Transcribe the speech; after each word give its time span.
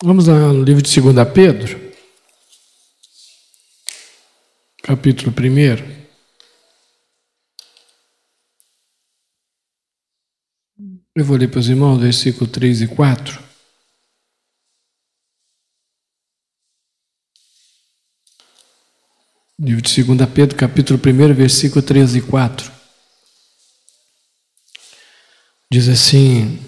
Vamos 0.00 0.28
no 0.28 0.62
livro 0.62 0.80
de 0.80 1.00
2 1.00 1.32
Pedro, 1.34 1.92
capítulo 4.80 5.32
1. 5.32 5.98
Eu 11.16 11.24
vou 11.24 11.36
ler 11.36 11.50
para 11.50 11.58
os 11.58 11.68
irmãos, 11.68 11.98
versículo 11.98 12.48
3 12.48 12.82
e 12.82 12.86
4. 12.86 13.42
Livro 19.58 19.82
de 19.82 20.04
2 20.04 20.30
Pedro, 20.32 20.56
capítulo 20.56 21.00
1, 21.04 21.34
versículo 21.34 21.82
3 21.82 22.14
e 22.14 22.22
4. 22.22 22.70
Diz 25.68 25.88
assim: 25.88 26.67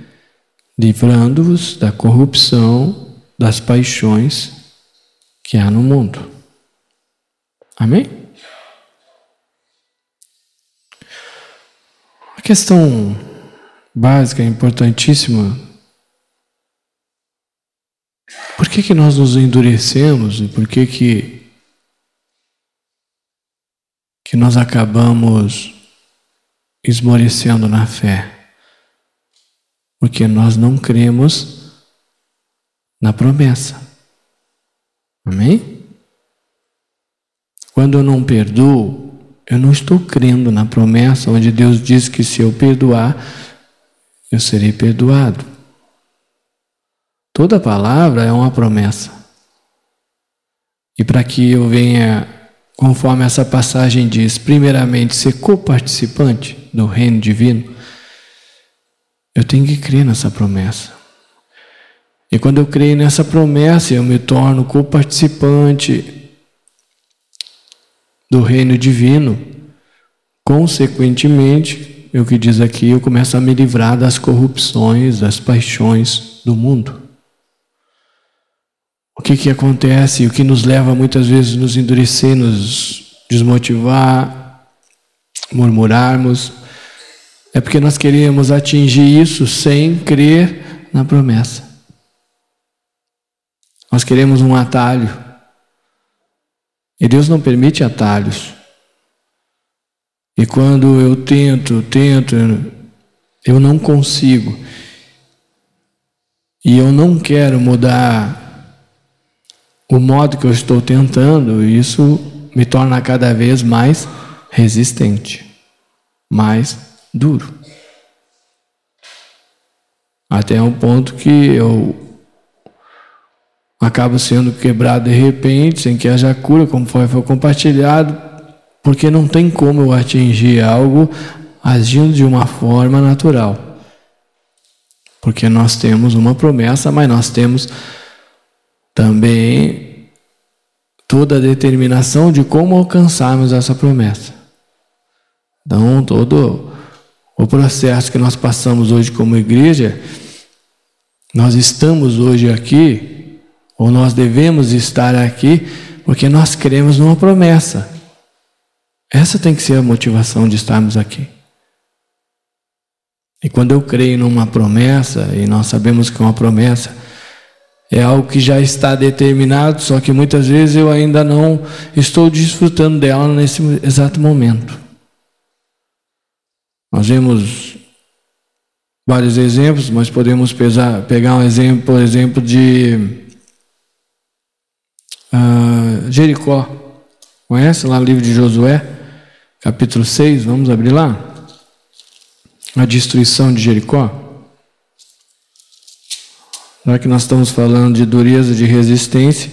livrando-vos 0.81 1.77
da 1.77 1.91
corrupção 1.91 3.15
das 3.37 3.59
paixões 3.59 4.51
que 5.43 5.55
há 5.55 5.69
no 5.69 5.83
mundo. 5.83 6.31
Amém? 7.77 8.09
A 12.35 12.41
questão 12.41 13.15
básica, 13.93 14.41
importantíssima, 14.41 15.55
por 18.57 18.67
que, 18.67 18.81
que 18.81 18.95
nós 18.95 19.17
nos 19.17 19.35
endurecemos 19.35 20.41
e 20.41 20.47
por 20.47 20.67
que, 20.67 20.87
que 20.87 21.41
que 24.23 24.37
nós 24.37 24.55
acabamos 24.55 25.75
esmorecendo 26.81 27.67
na 27.67 27.85
fé, 27.85 28.40
porque 30.01 30.27
nós 30.27 30.57
não 30.57 30.79
cremos 30.79 31.73
na 32.99 33.13
promessa. 33.13 33.79
Amém? 35.23 35.85
Quando 37.71 37.99
eu 37.99 38.03
não 38.03 38.23
perdoo, 38.23 39.13
eu 39.47 39.59
não 39.59 39.71
estou 39.71 39.99
crendo 39.99 40.51
na 40.51 40.65
promessa 40.65 41.29
onde 41.29 41.51
Deus 41.51 41.79
diz 41.79 42.09
que 42.09 42.23
se 42.23 42.41
eu 42.41 42.51
perdoar, 42.51 43.15
eu 44.31 44.39
serei 44.39 44.73
perdoado. 44.73 45.45
Toda 47.31 47.59
palavra 47.59 48.23
é 48.23 48.31
uma 48.31 48.49
promessa. 48.49 49.11
E 50.97 51.03
para 51.03 51.23
que 51.23 51.51
eu 51.51 51.69
venha 51.69 52.27
conforme 52.75 53.23
essa 53.23 53.45
passagem 53.45 54.07
diz, 54.07 54.39
primeiramente 54.39 55.15
ser 55.15 55.39
coparticipante 55.39 56.57
do 56.73 56.87
reino 56.87 57.19
divino, 57.19 57.80
eu 59.35 59.43
tenho 59.43 59.65
que 59.65 59.77
crer 59.77 60.05
nessa 60.05 60.29
promessa. 60.29 60.93
E 62.31 62.39
quando 62.39 62.59
eu 62.59 62.65
creio 62.65 62.95
nessa 62.95 63.23
promessa, 63.23 63.93
eu 63.93 64.03
me 64.03 64.17
torno 64.17 64.63
coparticipante 64.63 66.29
do 68.29 68.41
reino 68.41 68.77
divino. 68.77 69.37
Consequentemente, 70.45 72.09
é 72.13 72.19
o 72.19 72.25
que 72.25 72.37
diz 72.37 72.61
aqui, 72.61 72.89
eu 72.89 73.01
começo 73.01 73.35
a 73.35 73.41
me 73.41 73.53
livrar 73.53 73.97
das 73.97 74.17
corrupções, 74.17 75.19
das 75.19 75.39
paixões 75.39 76.41
do 76.45 76.55
mundo. 76.55 77.01
O 79.17 79.21
que, 79.21 79.35
que 79.35 79.49
acontece? 79.49 80.25
O 80.25 80.31
que 80.31 80.43
nos 80.43 80.63
leva 80.63 80.95
muitas 80.95 81.27
vezes 81.27 81.55
a 81.55 81.59
nos 81.59 81.77
endurecer, 81.77 82.35
nos 82.35 83.23
desmotivar, 83.29 84.67
murmurarmos, 85.51 86.60
é 87.53 87.59
porque 87.59 87.79
nós 87.79 87.97
queremos 87.97 88.51
atingir 88.51 89.21
isso 89.21 89.45
sem 89.45 89.99
crer 89.99 90.89
na 90.93 91.03
promessa. 91.03 91.69
Nós 93.91 94.03
queremos 94.03 94.41
um 94.41 94.55
atalho. 94.55 95.09
E 96.99 97.07
Deus 97.07 97.27
não 97.27 97.41
permite 97.41 97.83
atalhos. 97.83 98.53
E 100.37 100.45
quando 100.45 101.01
eu 101.01 101.15
tento, 101.15 101.81
tento, 101.83 102.35
eu 103.45 103.59
não 103.59 103.77
consigo. 103.77 104.57
E 106.63 106.77
eu 106.77 106.91
não 106.91 107.19
quero 107.19 107.59
mudar 107.59 108.41
o 109.89 109.99
modo 109.99 110.37
que 110.37 110.45
eu 110.45 110.51
estou 110.51 110.81
tentando, 110.81 111.65
isso 111.65 112.17
me 112.55 112.65
torna 112.65 113.01
cada 113.01 113.33
vez 113.33 113.61
mais 113.61 114.07
resistente, 114.49 115.45
mais 116.31 116.90
duro. 117.13 117.53
Até 120.29 120.61
um 120.61 120.71
ponto 120.71 121.15
que 121.15 121.29
eu 121.29 121.95
acabo 123.79 124.17
sendo 124.17 124.51
quebrado 124.53 125.09
de 125.09 125.15
repente, 125.15 125.81
sem 125.81 125.97
que 125.97 126.07
haja 126.07 126.33
cura, 126.33 126.65
como 126.65 126.85
foi, 126.85 127.07
foi 127.07 127.21
compartilhado, 127.21 128.15
porque 128.83 129.09
não 129.09 129.27
tem 129.27 129.49
como 129.49 129.81
eu 129.81 129.91
atingir 129.91 130.63
algo 130.63 131.09
agindo 131.63 132.13
de 132.13 132.23
uma 132.23 132.45
forma 132.45 133.01
natural. 133.01 133.57
Porque 135.21 135.49
nós 135.49 135.75
temos 135.75 136.15
uma 136.15 136.33
promessa, 136.33 136.91
mas 136.91 137.07
nós 137.07 137.29
temos 137.29 137.67
também 138.95 140.09
toda 141.07 141.37
a 141.37 141.39
determinação 141.39 142.31
de 142.31 142.43
como 142.43 142.75
alcançarmos 142.75 143.51
essa 143.51 143.75
promessa. 143.75 144.33
Então, 145.65 146.03
todo 146.03 146.70
o 147.41 147.47
processo 147.47 148.11
que 148.11 148.19
nós 148.19 148.35
passamos 148.35 148.91
hoje 148.91 149.11
como 149.11 149.35
igreja, 149.35 149.99
nós 151.33 151.55
estamos 151.55 152.19
hoje 152.19 152.51
aqui, 152.51 153.39
ou 153.75 153.89
nós 153.89 154.13
devemos 154.13 154.71
estar 154.73 155.15
aqui, 155.15 155.67
porque 156.05 156.29
nós 156.29 156.53
cremos 156.53 156.99
numa 156.99 157.15
promessa. 157.15 157.89
Essa 159.11 159.39
tem 159.39 159.55
que 159.55 159.63
ser 159.63 159.77
a 159.77 159.81
motivação 159.81 160.47
de 160.47 160.55
estarmos 160.55 160.95
aqui. 160.95 161.27
E 163.43 163.49
quando 163.49 163.71
eu 163.71 163.81
creio 163.81 164.19
numa 164.19 164.45
promessa, 164.45 165.31
e 165.33 165.47
nós 165.47 165.65
sabemos 165.65 166.11
que 166.11 166.21
uma 166.21 166.33
promessa, 166.33 166.95
é 167.91 168.03
algo 168.03 168.27
que 168.27 168.39
já 168.39 168.59
está 168.61 168.93
determinado, 168.93 169.81
só 169.81 169.99
que 169.99 170.11
muitas 170.11 170.47
vezes 170.47 170.75
eu 170.75 170.91
ainda 170.91 171.23
não 171.23 171.59
estou 171.97 172.29
desfrutando 172.29 172.99
dela 172.99 173.27
nesse 173.27 173.63
exato 173.81 174.19
momento. 174.19 174.90
Nós 176.91 177.07
vemos 177.07 177.77
vários 179.07 179.37
exemplos, 179.37 179.89
mas 179.89 180.09
podemos 180.09 180.51
pesar, 180.51 181.03
pegar 181.03 181.35
um 181.35 181.43
exemplo, 181.43 181.85
por 181.85 182.01
exemplo, 182.01 182.41
de 182.41 182.95
uh, 185.33 186.11
Jericó. 186.11 186.67
Conhece 187.47 187.87
lá 187.87 187.97
o 187.97 188.03
livro 188.03 188.21
de 188.21 188.33
Josué, 188.33 188.85
capítulo 189.61 190.03
6? 190.03 190.43
Vamos 190.43 190.69
abrir 190.69 190.91
lá? 190.91 191.17
A 192.75 192.85
destruição 192.85 193.53
de 193.53 193.61
Jericó. 193.61 194.17
Já 196.85 196.99
que 196.99 197.07
nós 197.07 197.21
estamos 197.21 197.49
falando 197.49 197.95
de 197.95 198.05
dureza, 198.05 198.53
de 198.53 198.65
resistência, 198.65 199.51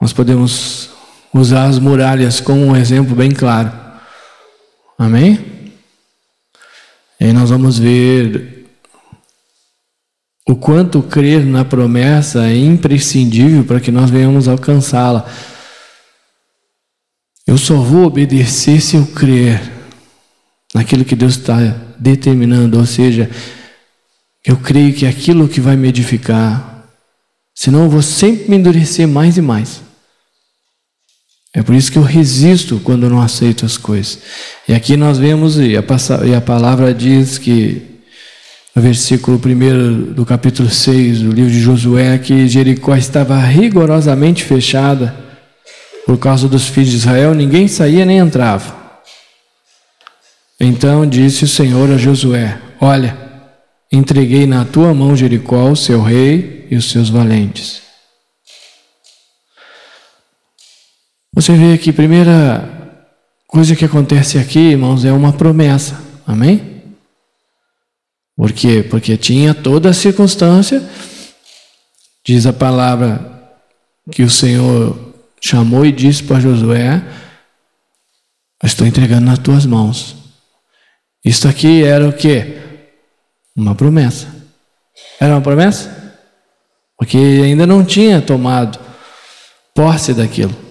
nós 0.00 0.12
podemos 0.12 0.90
usar 1.32 1.66
as 1.66 1.78
muralhas 1.78 2.40
como 2.40 2.64
um 2.64 2.76
exemplo 2.76 3.14
bem 3.14 3.30
claro. 3.30 3.89
Amém? 5.00 5.38
E 7.18 7.32
nós 7.32 7.48
vamos 7.48 7.78
ver 7.78 8.66
o 10.46 10.54
quanto 10.54 11.02
crer 11.02 11.42
na 11.42 11.64
promessa 11.64 12.46
é 12.46 12.54
imprescindível 12.54 13.64
para 13.64 13.80
que 13.80 13.90
nós 13.90 14.10
venhamos 14.10 14.46
alcançá-la. 14.46 15.26
Eu 17.46 17.56
só 17.56 17.76
vou 17.76 18.04
obedecer 18.04 18.82
se 18.82 18.96
eu 18.96 19.06
crer 19.06 19.72
naquilo 20.74 21.06
que 21.06 21.16
Deus 21.16 21.38
está 21.38 21.56
determinando, 21.98 22.78
ou 22.78 22.84
seja, 22.84 23.30
eu 24.44 24.58
creio 24.58 24.92
que 24.92 25.06
é 25.06 25.08
aquilo 25.08 25.48
que 25.48 25.62
vai 25.62 25.76
me 25.76 25.88
edificar. 25.88 26.86
Senão 27.54 27.84
eu 27.84 27.88
vou 27.88 28.02
sempre 28.02 28.50
me 28.50 28.58
endurecer 28.58 29.08
mais 29.08 29.38
e 29.38 29.40
mais. 29.40 29.80
É 31.52 31.62
por 31.62 31.74
isso 31.74 31.90
que 31.90 31.98
eu 31.98 32.02
resisto 32.02 32.80
quando 32.82 33.10
não 33.10 33.20
aceito 33.20 33.66
as 33.66 33.76
coisas. 33.76 34.20
E 34.68 34.72
aqui 34.72 34.96
nós 34.96 35.18
vemos, 35.18 35.58
e 35.58 35.76
a, 35.76 36.40
palavra 36.40 36.94
diz 36.94 37.38
que 37.38 37.82
no 38.74 38.80
versículo 38.80 39.36
1 39.44 40.12
do 40.12 40.24
capítulo 40.24 40.70
6 40.70 41.22
do 41.22 41.32
livro 41.32 41.50
de 41.50 41.60
Josué, 41.60 42.18
que 42.18 42.46
Jericó 42.46 42.94
estava 42.94 43.36
rigorosamente 43.40 44.44
fechada 44.44 45.14
por 46.06 46.18
causa 46.18 46.48
dos 46.48 46.68
filhos 46.68 46.90
de 46.90 46.96
Israel, 46.96 47.34
ninguém 47.34 47.66
saía 47.66 48.06
nem 48.06 48.18
entrava. 48.18 48.78
Então 50.60 51.04
disse 51.04 51.44
o 51.44 51.48
Senhor 51.48 51.90
a 51.90 51.96
Josué: 51.96 52.58
Olha, 52.80 53.16
entreguei 53.90 54.46
na 54.46 54.64
tua 54.64 54.94
mão 54.94 55.16
Jericó, 55.16 55.68
o 55.68 55.76
seu 55.76 56.00
rei 56.00 56.68
e 56.70 56.76
os 56.76 56.90
seus 56.90 57.08
valentes. 57.08 57.89
Você 61.40 61.56
vê 61.56 61.78
que 61.78 61.88
a 61.88 61.94
primeira 61.94 63.00
coisa 63.46 63.74
que 63.74 63.82
acontece 63.82 64.36
aqui, 64.36 64.58
irmãos, 64.58 65.06
é 65.06 65.10
uma 65.10 65.32
promessa. 65.32 65.98
Amém? 66.26 66.82
Por 68.36 68.52
quê? 68.52 68.82
Porque 68.82 69.16
tinha 69.16 69.54
toda 69.54 69.88
a 69.88 69.94
circunstância, 69.94 70.86
diz 72.22 72.44
a 72.44 72.52
palavra 72.52 73.56
que 74.12 74.22
o 74.22 74.28
Senhor 74.28 75.14
chamou 75.40 75.86
e 75.86 75.92
disse 75.92 76.22
para 76.22 76.40
Josué: 76.40 77.02
Estou 78.62 78.86
entregando 78.86 79.24
nas 79.24 79.38
tuas 79.38 79.64
mãos. 79.64 80.16
Isso 81.24 81.48
aqui 81.48 81.82
era 81.82 82.06
o 82.06 82.12
que? 82.12 82.58
Uma 83.56 83.74
promessa. 83.74 84.26
Era 85.18 85.32
uma 85.32 85.40
promessa? 85.40 86.20
Porque 86.98 87.16
ainda 87.16 87.66
não 87.66 87.82
tinha 87.82 88.20
tomado 88.20 88.78
posse 89.74 90.12
daquilo. 90.12 90.68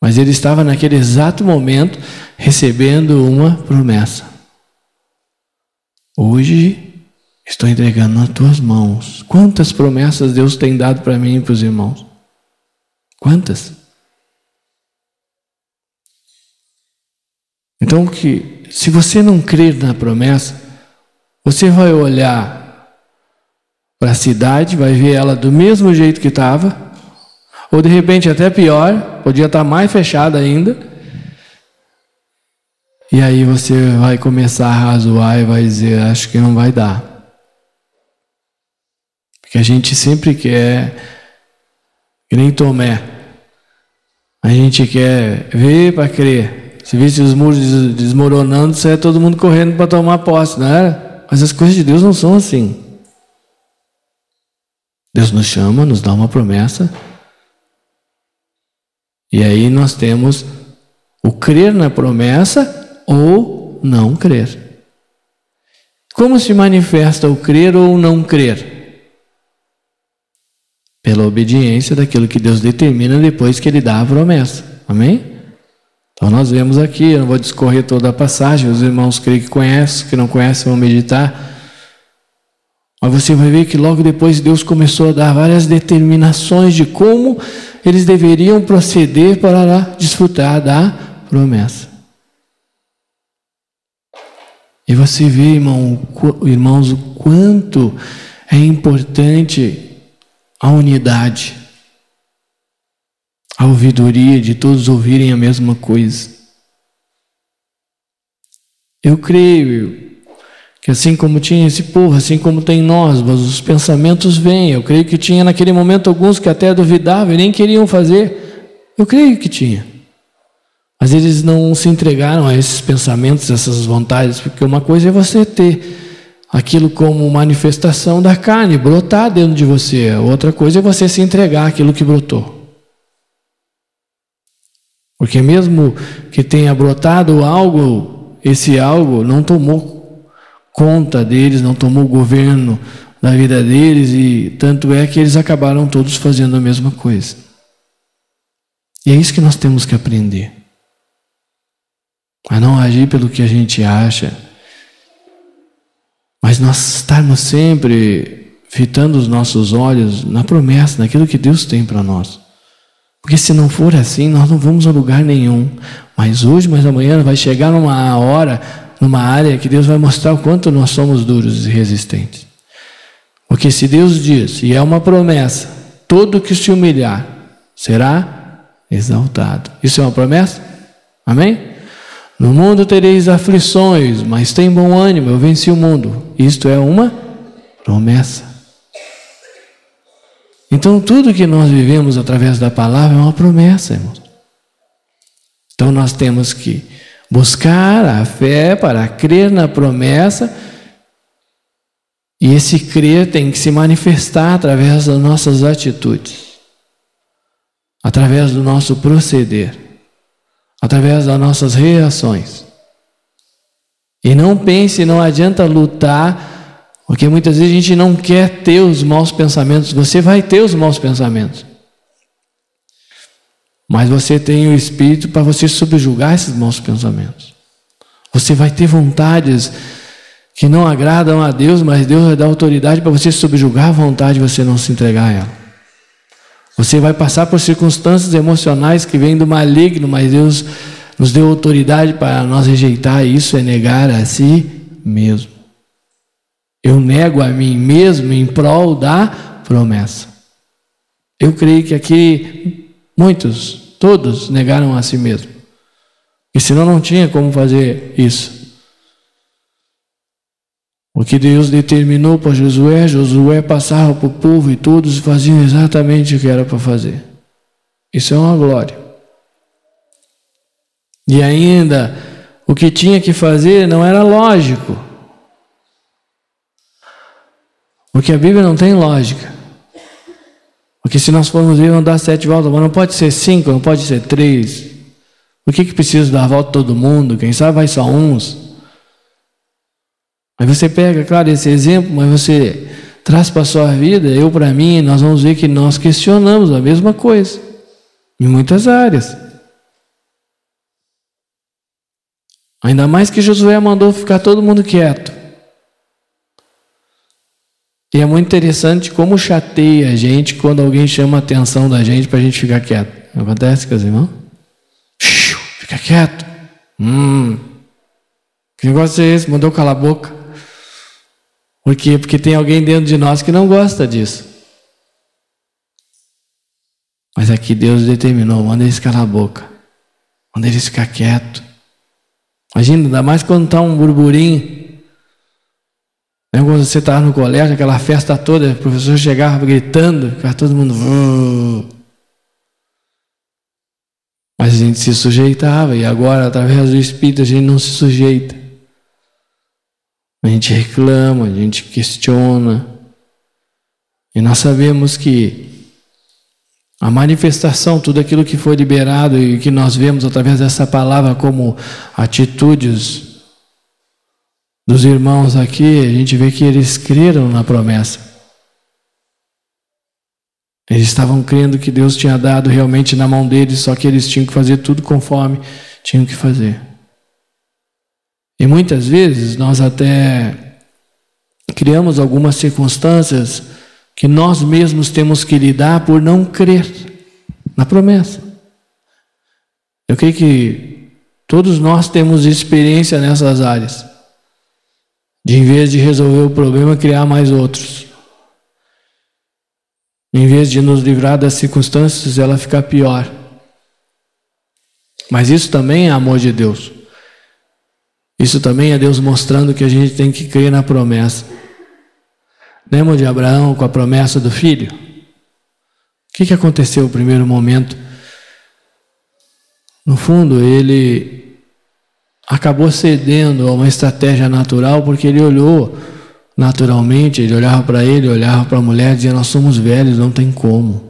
Mas 0.00 0.16
ele 0.16 0.30
estava 0.30 0.62
naquele 0.62 0.96
exato 0.96 1.44
momento 1.44 1.98
recebendo 2.36 3.24
uma 3.24 3.56
promessa. 3.56 4.24
Hoje 6.16 7.02
estou 7.46 7.68
entregando 7.68 8.18
nas 8.18 8.28
tuas 8.28 8.60
mãos. 8.60 9.22
Quantas 9.22 9.72
promessas 9.72 10.32
Deus 10.32 10.56
tem 10.56 10.76
dado 10.76 11.02
para 11.02 11.18
mim 11.18 11.36
e 11.36 11.40
para 11.40 11.52
os 11.52 11.62
irmãos? 11.62 12.06
Quantas? 13.20 13.72
Então 17.80 18.06
que 18.06 18.64
se 18.70 18.90
você 18.90 19.22
não 19.22 19.40
crer 19.40 19.76
na 19.76 19.94
promessa, 19.94 20.60
você 21.44 21.70
vai 21.70 21.92
olhar 21.92 22.68
para 23.98 24.12
a 24.12 24.14
cidade, 24.14 24.76
vai 24.76 24.92
ver 24.92 25.14
ela 25.14 25.34
do 25.34 25.50
mesmo 25.50 25.92
jeito 25.94 26.20
que 26.20 26.28
estava, 26.28 26.87
ou 27.70 27.82
de 27.82 27.88
repente 27.88 28.28
até 28.28 28.48
pior, 28.48 29.20
podia 29.22 29.46
estar 29.46 29.62
mais 29.64 29.90
fechada 29.92 30.38
ainda. 30.38 30.76
E 33.10 33.20
aí 33.22 33.44
você 33.44 33.90
vai 33.98 34.18
começar 34.18 34.68
a 34.68 34.92
razoar 34.92 35.38
e 35.38 35.44
vai 35.44 35.62
dizer: 35.62 36.00
acho 36.00 36.30
que 36.30 36.38
não 36.38 36.54
vai 36.54 36.72
dar. 36.72 37.02
Porque 39.40 39.58
a 39.58 39.62
gente 39.62 39.94
sempre 39.94 40.34
quer, 40.34 40.94
que 42.28 42.36
nem 42.36 42.50
Tomé, 42.50 43.02
a 44.42 44.48
gente 44.50 44.86
quer 44.86 45.48
ver 45.48 45.94
para 45.94 46.08
crer. 46.08 46.76
Se 46.84 46.96
visse 46.96 47.20
os 47.20 47.34
muros 47.34 47.58
desmoronando, 47.94 48.74
sai 48.74 48.96
todo 48.96 49.20
mundo 49.20 49.36
correndo 49.36 49.76
para 49.76 49.86
tomar 49.86 50.18
posse, 50.18 50.58
não 50.58 50.66
era? 50.66 51.26
Mas 51.30 51.42
as 51.42 51.52
coisas 51.52 51.76
de 51.76 51.84
Deus 51.84 52.02
não 52.02 52.12
são 52.12 52.34
assim. 52.34 52.82
Deus 55.14 55.32
nos 55.32 55.46
chama, 55.46 55.84
nos 55.84 56.00
dá 56.00 56.12
uma 56.12 56.28
promessa. 56.28 56.90
E 59.32 59.42
aí 59.42 59.68
nós 59.68 59.94
temos 59.94 60.44
o 61.22 61.32
crer 61.32 61.74
na 61.74 61.90
promessa 61.90 63.02
ou 63.06 63.78
não 63.82 64.16
crer. 64.16 64.68
Como 66.14 66.38
se 66.40 66.52
manifesta 66.52 67.28
o 67.28 67.36
crer 67.36 67.76
ou 67.76 67.96
não 67.96 68.22
crer? 68.22 68.76
Pela 71.02 71.26
obediência 71.26 71.94
daquilo 71.94 72.26
que 72.26 72.40
Deus 72.40 72.60
determina 72.60 73.18
depois 73.18 73.60
que 73.60 73.68
Ele 73.68 73.80
dá 73.80 74.00
a 74.00 74.06
promessa. 74.06 74.82
Amém? 74.88 75.38
Então 76.12 76.30
nós 76.30 76.50
vemos 76.50 76.76
aqui, 76.76 77.12
eu 77.12 77.20
não 77.20 77.26
vou 77.26 77.38
discorrer 77.38 77.84
toda 77.84 78.08
a 78.08 78.12
passagem, 78.12 78.68
os 78.68 78.82
irmãos 78.82 79.20
creio 79.20 79.40
que 79.40 79.48
conhecem, 79.48 80.08
que 80.08 80.16
não 80.16 80.26
conhecem 80.26 80.64
vão 80.64 80.76
meditar. 80.76 81.57
Mas 83.00 83.12
você 83.12 83.34
vai 83.34 83.50
ver 83.50 83.66
que 83.66 83.76
logo 83.76 84.02
depois 84.02 84.40
Deus 84.40 84.62
começou 84.62 85.10
a 85.10 85.12
dar 85.12 85.32
várias 85.32 85.66
determinações 85.66 86.74
de 86.74 86.84
como 86.84 87.38
eles 87.84 88.04
deveriam 88.04 88.60
proceder 88.60 89.40
para 89.40 89.80
desfrutar 89.98 90.60
da 90.60 90.90
promessa. 91.28 91.88
E 94.86 94.94
você 94.94 95.28
vê, 95.28 95.54
irmão, 95.54 96.00
irmãos, 96.42 96.90
o 96.90 96.96
quanto 97.14 97.94
é 98.50 98.56
importante 98.56 99.96
a 100.58 100.70
unidade, 100.70 101.56
a 103.58 103.66
ouvidoria 103.66 104.40
de 104.40 104.54
todos 104.54 104.88
ouvirem 104.88 105.30
a 105.30 105.36
mesma 105.36 105.74
coisa. 105.74 106.36
Eu 109.02 109.18
creio, 109.18 110.07
que 110.88 110.92
assim 110.92 111.14
como 111.14 111.38
tinha 111.38 111.66
esse 111.66 111.82
povo, 111.82 112.16
assim 112.16 112.38
como 112.38 112.62
tem 112.62 112.80
nós, 112.80 113.20
mas 113.20 113.40
os 113.40 113.60
pensamentos 113.60 114.38
vêm. 114.38 114.70
Eu 114.70 114.82
creio 114.82 115.04
que 115.04 115.18
tinha 115.18 115.44
naquele 115.44 115.70
momento 115.70 116.08
alguns 116.08 116.38
que 116.38 116.48
até 116.48 116.72
duvidavam 116.72 117.34
e 117.34 117.36
nem 117.36 117.52
queriam 117.52 117.86
fazer. 117.86 118.72
Eu 118.96 119.04
creio 119.04 119.36
que 119.36 119.50
tinha. 119.50 119.84
Mas 120.98 121.12
eles 121.12 121.42
não 121.42 121.74
se 121.74 121.90
entregaram 121.90 122.46
a 122.46 122.54
esses 122.54 122.80
pensamentos, 122.80 123.50
essas 123.50 123.84
vontades, 123.84 124.40
porque 124.40 124.64
uma 124.64 124.80
coisa 124.80 125.08
é 125.08 125.12
você 125.12 125.44
ter 125.44 125.94
aquilo 126.50 126.88
como 126.88 127.28
manifestação 127.28 128.22
da 128.22 128.34
carne, 128.34 128.78
brotar 128.78 129.30
dentro 129.30 129.54
de 129.54 129.66
você. 129.66 130.14
Outra 130.14 130.54
coisa 130.54 130.78
é 130.78 130.82
você 130.82 131.06
se 131.06 131.20
entregar 131.20 131.66
àquilo 131.66 131.92
que 131.92 132.02
brotou. 132.02 132.66
Porque 135.18 135.42
mesmo 135.42 135.94
que 136.32 136.42
tenha 136.42 136.74
brotado 136.74 137.44
algo, 137.44 138.38
esse 138.42 138.78
algo 138.78 139.22
não 139.22 139.42
tomou 139.42 139.97
conta 140.78 141.24
deles, 141.24 141.60
não 141.60 141.74
tomou 141.74 142.04
o 142.04 142.08
governo 142.08 142.78
da 143.20 143.32
vida 143.32 143.64
deles, 143.64 144.10
e 144.10 144.56
tanto 144.60 144.94
é 144.94 145.08
que 145.08 145.18
eles 145.18 145.36
acabaram 145.36 145.88
todos 145.88 146.14
fazendo 146.14 146.56
a 146.56 146.60
mesma 146.60 146.92
coisa. 146.92 147.34
E 149.04 149.10
é 149.10 149.16
isso 149.16 149.34
que 149.34 149.40
nós 149.40 149.56
temos 149.56 149.84
que 149.84 149.96
aprender. 149.96 150.52
A 152.48 152.60
não 152.60 152.78
agir 152.78 153.08
pelo 153.08 153.28
que 153.28 153.42
a 153.42 153.46
gente 153.48 153.82
acha, 153.82 154.32
mas 156.40 156.60
nós 156.60 156.94
estarmos 156.94 157.40
sempre 157.40 158.52
fitando 158.68 159.18
os 159.18 159.26
nossos 159.26 159.72
olhos 159.72 160.22
na 160.24 160.44
promessa, 160.44 161.02
naquilo 161.02 161.26
que 161.26 161.36
Deus 161.36 161.64
tem 161.64 161.84
para 161.84 162.04
nós. 162.04 162.38
Porque 163.20 163.36
se 163.36 163.52
não 163.52 163.68
for 163.68 163.96
assim, 163.96 164.28
nós 164.28 164.48
não 164.48 164.58
vamos 164.58 164.86
a 164.86 164.92
lugar 164.92 165.24
nenhum. 165.24 165.68
Mas 166.16 166.44
hoje, 166.44 166.68
mas 166.68 166.86
amanhã 166.86 167.20
vai 167.24 167.34
chegar 167.34 167.72
numa 167.72 168.16
hora 168.16 168.87
numa 169.00 169.20
área 169.20 169.56
que 169.58 169.68
Deus 169.68 169.86
vai 169.86 169.98
mostrar 169.98 170.32
o 170.32 170.38
quanto 170.38 170.70
nós 170.70 170.90
somos 170.90 171.24
duros 171.24 171.66
e 171.66 171.70
resistentes. 171.70 172.46
Porque 173.48 173.70
se 173.70 173.88
Deus 173.88 174.22
diz, 174.22 174.62
e 174.62 174.74
é 174.74 174.82
uma 174.82 175.00
promessa, 175.00 175.68
todo 176.06 176.40
que 176.40 176.54
se 176.54 176.70
humilhar 176.70 177.26
será 177.74 178.66
exaltado. 178.90 179.70
Isso 179.82 180.00
é 180.00 180.04
uma 180.04 180.12
promessa? 180.12 180.62
Amém? 181.24 181.76
No 182.38 182.52
mundo 182.52 182.86
tereis 182.86 183.28
aflições, 183.28 184.22
mas 184.22 184.52
tem 184.52 184.70
bom 184.70 184.96
ânimo, 184.96 185.30
eu 185.30 185.38
venci 185.38 185.70
o 185.70 185.76
mundo. 185.76 186.34
Isto 186.38 186.68
é 186.68 186.78
uma 186.78 187.12
promessa. 187.84 188.44
Então, 190.70 191.00
tudo 191.00 191.32
que 191.32 191.46
nós 191.46 191.70
vivemos 191.70 192.18
através 192.18 192.58
da 192.58 192.70
palavra 192.70 193.16
é 193.16 193.20
uma 193.20 193.32
promessa, 193.32 193.94
irmãos. 193.94 194.20
Então, 195.74 195.90
nós 195.90 196.12
temos 196.12 196.52
que 196.52 196.84
Buscar 197.30 198.04
a 198.04 198.24
fé 198.24 198.74
para 198.74 199.06
crer 199.06 199.50
na 199.50 199.68
promessa. 199.68 200.54
E 202.40 202.54
esse 202.54 202.78
crer 202.78 203.30
tem 203.30 203.50
que 203.50 203.58
se 203.58 203.70
manifestar 203.70 204.54
através 204.54 205.06
das 205.06 205.18
nossas 205.18 205.64
atitudes, 205.64 206.58
através 208.02 208.52
do 208.52 208.62
nosso 208.62 208.96
proceder, 208.96 209.76
através 210.80 211.26
das 211.26 211.38
nossas 211.38 211.74
reações. 211.74 212.64
E 214.22 214.34
não 214.34 214.56
pense, 214.56 215.04
não 215.04 215.20
adianta 215.20 215.64
lutar, 215.64 217.02
porque 217.06 217.28
muitas 217.28 217.56
vezes 217.56 217.72
a 217.72 217.74
gente 217.74 217.96
não 217.96 218.14
quer 218.14 218.62
ter 218.62 218.80
os 218.80 219.02
maus 219.02 219.32
pensamentos. 219.32 219.92
Você 219.92 220.20
vai 220.20 220.42
ter 220.42 220.60
os 220.60 220.74
maus 220.74 220.98
pensamentos. 220.98 221.66
Mas 223.88 224.10
você 224.10 224.38
tem 224.38 224.68
o 224.68 224.74
Espírito 224.74 225.30
para 225.30 225.42
você 225.42 225.66
subjugar 225.66 226.34
esses 226.34 226.54
maus 226.54 226.78
pensamentos. 226.78 227.54
Você 228.32 228.54
vai 228.54 228.70
ter 228.70 228.86
vontades 228.86 229.72
que 230.54 230.68
não 230.68 230.86
agradam 230.86 231.40
a 231.40 231.50
Deus, 231.50 231.82
mas 231.82 232.04
Deus 232.04 232.26
vai 232.26 232.36
dar 232.36 232.46
autoridade 232.46 233.00
para 233.00 233.10
você 233.10 233.32
subjugar 233.32 233.88
a 233.88 233.92
vontade 233.92 234.38
e 234.38 234.42
você 234.42 234.62
não 234.62 234.76
se 234.76 234.92
entregar 234.92 235.28
a 235.28 235.32
ela. 235.32 235.58
Você 236.76 237.00
vai 237.00 237.14
passar 237.14 237.46
por 237.46 237.58
circunstâncias 237.58 238.34
emocionais 238.34 239.04
que 239.04 239.16
vêm 239.16 239.36
do 239.36 239.46
maligno, 239.46 240.06
mas 240.06 240.32
Deus 240.32 240.64
nos 241.18 241.32
deu 241.32 241.48
autoridade 241.48 242.14
para 242.14 242.44
nós 242.44 242.66
rejeitar 242.66 243.24
isso, 243.26 243.56
é 243.56 243.62
negar 243.62 244.10
a 244.10 244.24
si 244.24 244.66
mesmo. 245.04 245.50
Eu 246.82 247.00
nego 247.00 247.40
a 247.40 247.48
mim 247.48 247.76
mesmo 247.76 248.32
em 248.32 248.46
prol 248.46 248.94
da 248.94 249.26
promessa. 249.64 250.28
Eu 251.40 251.52
creio 251.52 251.84
que 251.84 251.94
aqui 251.94 252.87
muitos, 253.18 253.96
todos 253.98 254.48
negaram 254.48 254.96
a 254.96 255.02
si 255.02 255.18
mesmo. 255.18 255.50
E 256.54 256.60
senão 256.60 256.86
não 256.86 257.00
tinha 257.00 257.28
como 257.28 257.52
fazer 257.52 258.14
isso. 258.16 258.58
O 261.12 261.24
que 261.24 261.36
Deus 261.36 261.68
determinou 261.68 262.38
para 262.38 262.54
Josué, 262.54 263.08
Josué 263.08 263.60
passava 263.60 264.14
para 264.14 264.28
o 264.28 264.32
povo 264.32 264.70
e 264.70 264.76
todos 264.76 265.18
faziam 265.18 265.60
exatamente 265.64 266.36
o 266.36 266.40
que 266.40 266.46
era 266.46 266.64
para 266.64 266.78
fazer. 266.78 267.24
Isso 268.14 268.34
é 268.34 268.38
uma 268.38 268.56
glória. 268.56 268.96
E 271.26 271.42
ainda, 271.42 272.16
o 272.66 272.74
que 272.74 272.90
tinha 272.90 273.20
que 273.20 273.32
fazer 273.32 273.88
não 273.88 274.04
era 274.04 274.22
lógico. 274.22 274.96
Porque 278.12 278.32
a 278.32 278.38
Bíblia 278.38 278.62
não 278.62 278.76
tem 278.76 278.94
lógica. 278.94 279.57
Porque 281.02 281.18
se 281.18 281.30
nós 281.30 281.48
formos 281.48 281.78
ver, 281.78 281.90
vão 281.90 282.02
dar 282.02 282.18
sete 282.18 282.46
voltas, 282.46 282.70
mas 282.70 282.80
não 282.80 282.90
pode 282.90 283.14
ser 283.14 283.30
cinco, 283.30 283.70
não 283.70 283.80
pode 283.80 284.02
ser 284.02 284.20
três. 284.22 284.86
Por 285.64 285.72
que, 285.74 285.84
que 285.84 285.94
precisa 285.94 286.30
dar 286.32 286.44
a 286.44 286.48
volta 286.48 286.72
todo 286.72 286.94
mundo? 286.94 287.36
Quem 287.36 287.52
sabe 287.52 287.74
vai 287.74 287.88
só 287.88 288.04
uns. 288.04 288.68
Aí 290.58 290.66
você 290.66 290.88
pega, 290.88 291.24
claro, 291.24 291.50
esse 291.50 291.68
exemplo, 291.68 292.10
mas 292.12 292.28
você 292.28 292.88
traz 293.22 293.48
para 293.50 293.62
a 293.62 293.64
sua 293.64 293.92
vida, 293.92 294.28
eu 294.28 294.50
para 294.50 294.72
mim, 294.72 295.02
nós 295.02 295.20
vamos 295.20 295.42
ver 295.42 295.54
que 295.54 295.68
nós 295.68 295.98
questionamos 295.98 296.72
a 296.72 296.80
mesma 296.80 297.12
coisa, 297.12 297.60
em 298.40 298.48
muitas 298.48 298.88
áreas. 298.88 299.36
Ainda 302.82 303.06
mais 303.06 303.28
que 303.28 303.40
Josué 303.42 303.78
mandou 303.78 304.12
ficar 304.12 304.38
todo 304.38 304.62
mundo 304.62 304.82
quieto. 304.82 305.37
E 308.14 308.20
é 308.20 308.26
muito 308.26 308.46
interessante 308.46 309.10
como 309.10 309.36
chateia 309.36 310.10
a 310.10 310.16
gente 310.16 310.54
quando 310.54 310.80
alguém 310.80 311.06
chama 311.06 311.38
a 311.38 311.40
atenção 311.40 311.90
da 311.90 312.02
gente 312.02 312.26
para 312.26 312.38
a 312.38 312.42
gente 312.42 312.58
ficar 312.58 312.80
quieto. 312.80 313.38
Acontece 313.38 313.86
com 313.86 313.94
os 313.94 314.02
irmãos? 314.02 314.30
Fica 315.20 315.98
quieto. 315.98 316.46
Hum. 316.98 317.58
Que 318.78 318.86
negócio 318.86 319.22
é 319.22 319.26
esse? 319.34 319.50
Mandou 319.50 319.70
calar 319.70 319.96
a 319.96 319.98
boca. 319.98 320.34
Por 321.84 321.94
quê? 321.96 322.18
Porque 322.18 322.38
tem 322.38 322.54
alguém 322.54 322.82
dentro 322.82 323.06
de 323.06 323.18
nós 323.18 323.42
que 323.42 323.52
não 323.52 323.66
gosta 323.66 324.06
disso. 324.06 324.46
Mas 327.36 327.50
aqui 327.50 327.74
Deus 327.74 328.02
determinou, 328.02 328.62
manda 328.64 328.84
eles 328.84 328.98
calar 328.98 329.22
a 329.22 329.26
boca. 329.26 329.68
Manda 330.54 330.66
eles 330.66 330.86
ficar 330.86 331.06
quieto. 331.06 331.62
Imagina, 332.74 333.04
ainda 333.04 333.22
mais 333.22 333.42
quando 333.42 333.64
está 333.64 333.80
um 333.80 333.96
burburinho. 333.96 334.77
Lembra 336.54 336.72
quando 336.72 336.84
você 336.84 336.98
estava 336.98 337.20
no 337.20 337.32
colégio, 337.32 337.74
aquela 337.74 337.98
festa 337.98 338.36
toda, 338.36 338.72
o 338.72 338.76
professor 338.76 339.18
chegava 339.18 339.64
gritando, 339.66 340.30
ficava 340.30 340.54
todo 340.54 340.74
mundo. 340.74 340.94
Mas 344.58 344.74
a 344.74 344.76
gente 344.76 344.98
se 344.98 345.14
sujeitava, 345.14 345.94
e 345.94 346.04
agora, 346.04 346.46
através 346.46 346.90
do 346.90 346.96
Espírito, 346.96 347.42
a 347.42 347.44
gente 347.44 347.64
não 347.64 347.78
se 347.78 347.90
sujeita. 347.90 348.56
A 350.42 350.48
gente 350.48 350.72
reclama, 350.72 351.44
a 351.46 351.54
gente 351.54 351.84
questiona. 351.84 352.86
E 354.34 354.40
nós 354.40 354.58
sabemos 354.58 355.16
que 355.16 355.68
a 357.00 357.10
manifestação, 357.10 358.00
tudo 358.00 358.18
aquilo 358.18 358.44
que 358.44 358.56
foi 358.56 358.74
liberado 358.74 359.38
e 359.38 359.58
que 359.58 359.70
nós 359.70 359.94
vemos 359.94 360.24
através 360.24 360.58
dessa 360.58 360.86
palavra 360.86 361.34
como 361.34 361.76
atitudes 362.16 363.27
dos 364.88 365.04
irmãos 365.04 365.54
aqui, 365.54 366.00
a 366.00 366.08
gente 366.08 366.34
vê 366.34 366.50
que 366.50 366.64
eles 366.64 366.96
creram 366.96 367.46
na 367.46 367.62
promessa. 367.62 368.18
Eles 370.88 371.06
estavam 371.06 371.42
crendo 371.42 371.78
que 371.78 371.90
Deus 371.90 372.16
tinha 372.16 372.38
dado 372.38 372.70
realmente 372.70 373.14
na 373.14 373.28
mão 373.28 373.46
deles, 373.46 373.80
só 373.80 373.94
que 373.94 374.08
eles 374.08 374.26
tinham 374.26 374.46
que 374.46 374.52
fazer 374.54 374.78
tudo 374.78 375.02
conforme 375.02 375.60
tinham 376.02 376.24
que 376.24 376.34
fazer. 376.34 376.80
E 378.58 378.66
muitas 378.66 379.06
vezes 379.06 379.58
nós 379.58 379.78
até 379.78 380.78
criamos 381.76 382.18
algumas 382.18 382.56
circunstâncias 382.56 383.62
que 384.16 384.26
nós 384.26 384.62
mesmos 384.62 385.10
temos 385.10 385.44
que 385.44 385.58
lidar 385.58 386.06
por 386.06 386.22
não 386.22 386.46
crer 386.46 386.86
na 387.76 387.84
promessa. 387.84 388.40
Eu 390.08 390.16
creio 390.16 390.32
que 390.32 391.10
todos 391.46 391.78
nós 391.78 392.08
temos 392.08 392.46
experiência 392.46 393.20
nessas 393.20 393.60
áreas. 393.60 394.07
De 395.48 395.56
em 395.56 395.64
vez 395.64 395.90
de 395.90 395.96
resolver 395.96 396.42
o 396.42 396.50
problema, 396.50 396.94
criar 396.94 397.24
mais 397.24 397.50
outros. 397.50 398.06
Em 400.30 400.46
vez 400.46 400.70
de 400.70 400.82
nos 400.82 401.00
livrar 401.00 401.38
das 401.38 401.54
circunstâncias, 401.54 402.38
ela 402.38 402.58
fica 402.58 402.82
pior. 402.82 403.26
Mas 405.30 405.48
isso 405.48 405.70
também 405.70 406.08
é 406.08 406.10
amor 406.10 406.38
de 406.38 406.52
Deus. 406.52 406.92
Isso 408.38 408.60
também 408.60 408.92
é 408.92 408.98
Deus 408.98 409.18
mostrando 409.18 409.72
que 409.72 409.82
a 409.82 409.88
gente 409.88 410.14
tem 410.14 410.30
que 410.30 410.46
crer 410.48 410.70
na 410.70 410.82
promessa. 410.82 411.46
Lembra 412.92 413.16
de 413.16 413.24
Abraão 413.24 413.74
com 413.74 413.86
a 413.86 413.88
promessa 413.88 414.38
do 414.38 414.50
filho? 414.50 414.92
O 414.92 416.34
que, 416.34 416.44
que 416.44 416.52
aconteceu 416.52 417.04
no 417.04 417.08
primeiro 417.08 417.46
momento? 417.46 417.96
No 420.04 420.14
fundo, 420.14 420.62
ele 420.62 421.47
acabou 422.48 422.90
cedendo 422.90 423.68
a 423.68 423.72
uma 423.72 423.86
estratégia 423.86 424.48
natural 424.48 425.02
porque 425.02 425.26
ele 425.26 425.42
olhou 425.42 425.96
naturalmente, 426.56 427.42
ele 427.42 427.54
olhava 427.54 427.82
para 427.82 428.02
ele, 428.02 428.28
olhava 428.28 428.64
para 428.64 428.78
a 428.78 428.82
mulher 428.82 429.14
dizia: 429.14 429.32
Nós 429.32 429.46
somos 429.46 429.76
velhos, 429.76 430.18
não 430.18 430.30
tem 430.30 430.50
como. 430.50 431.06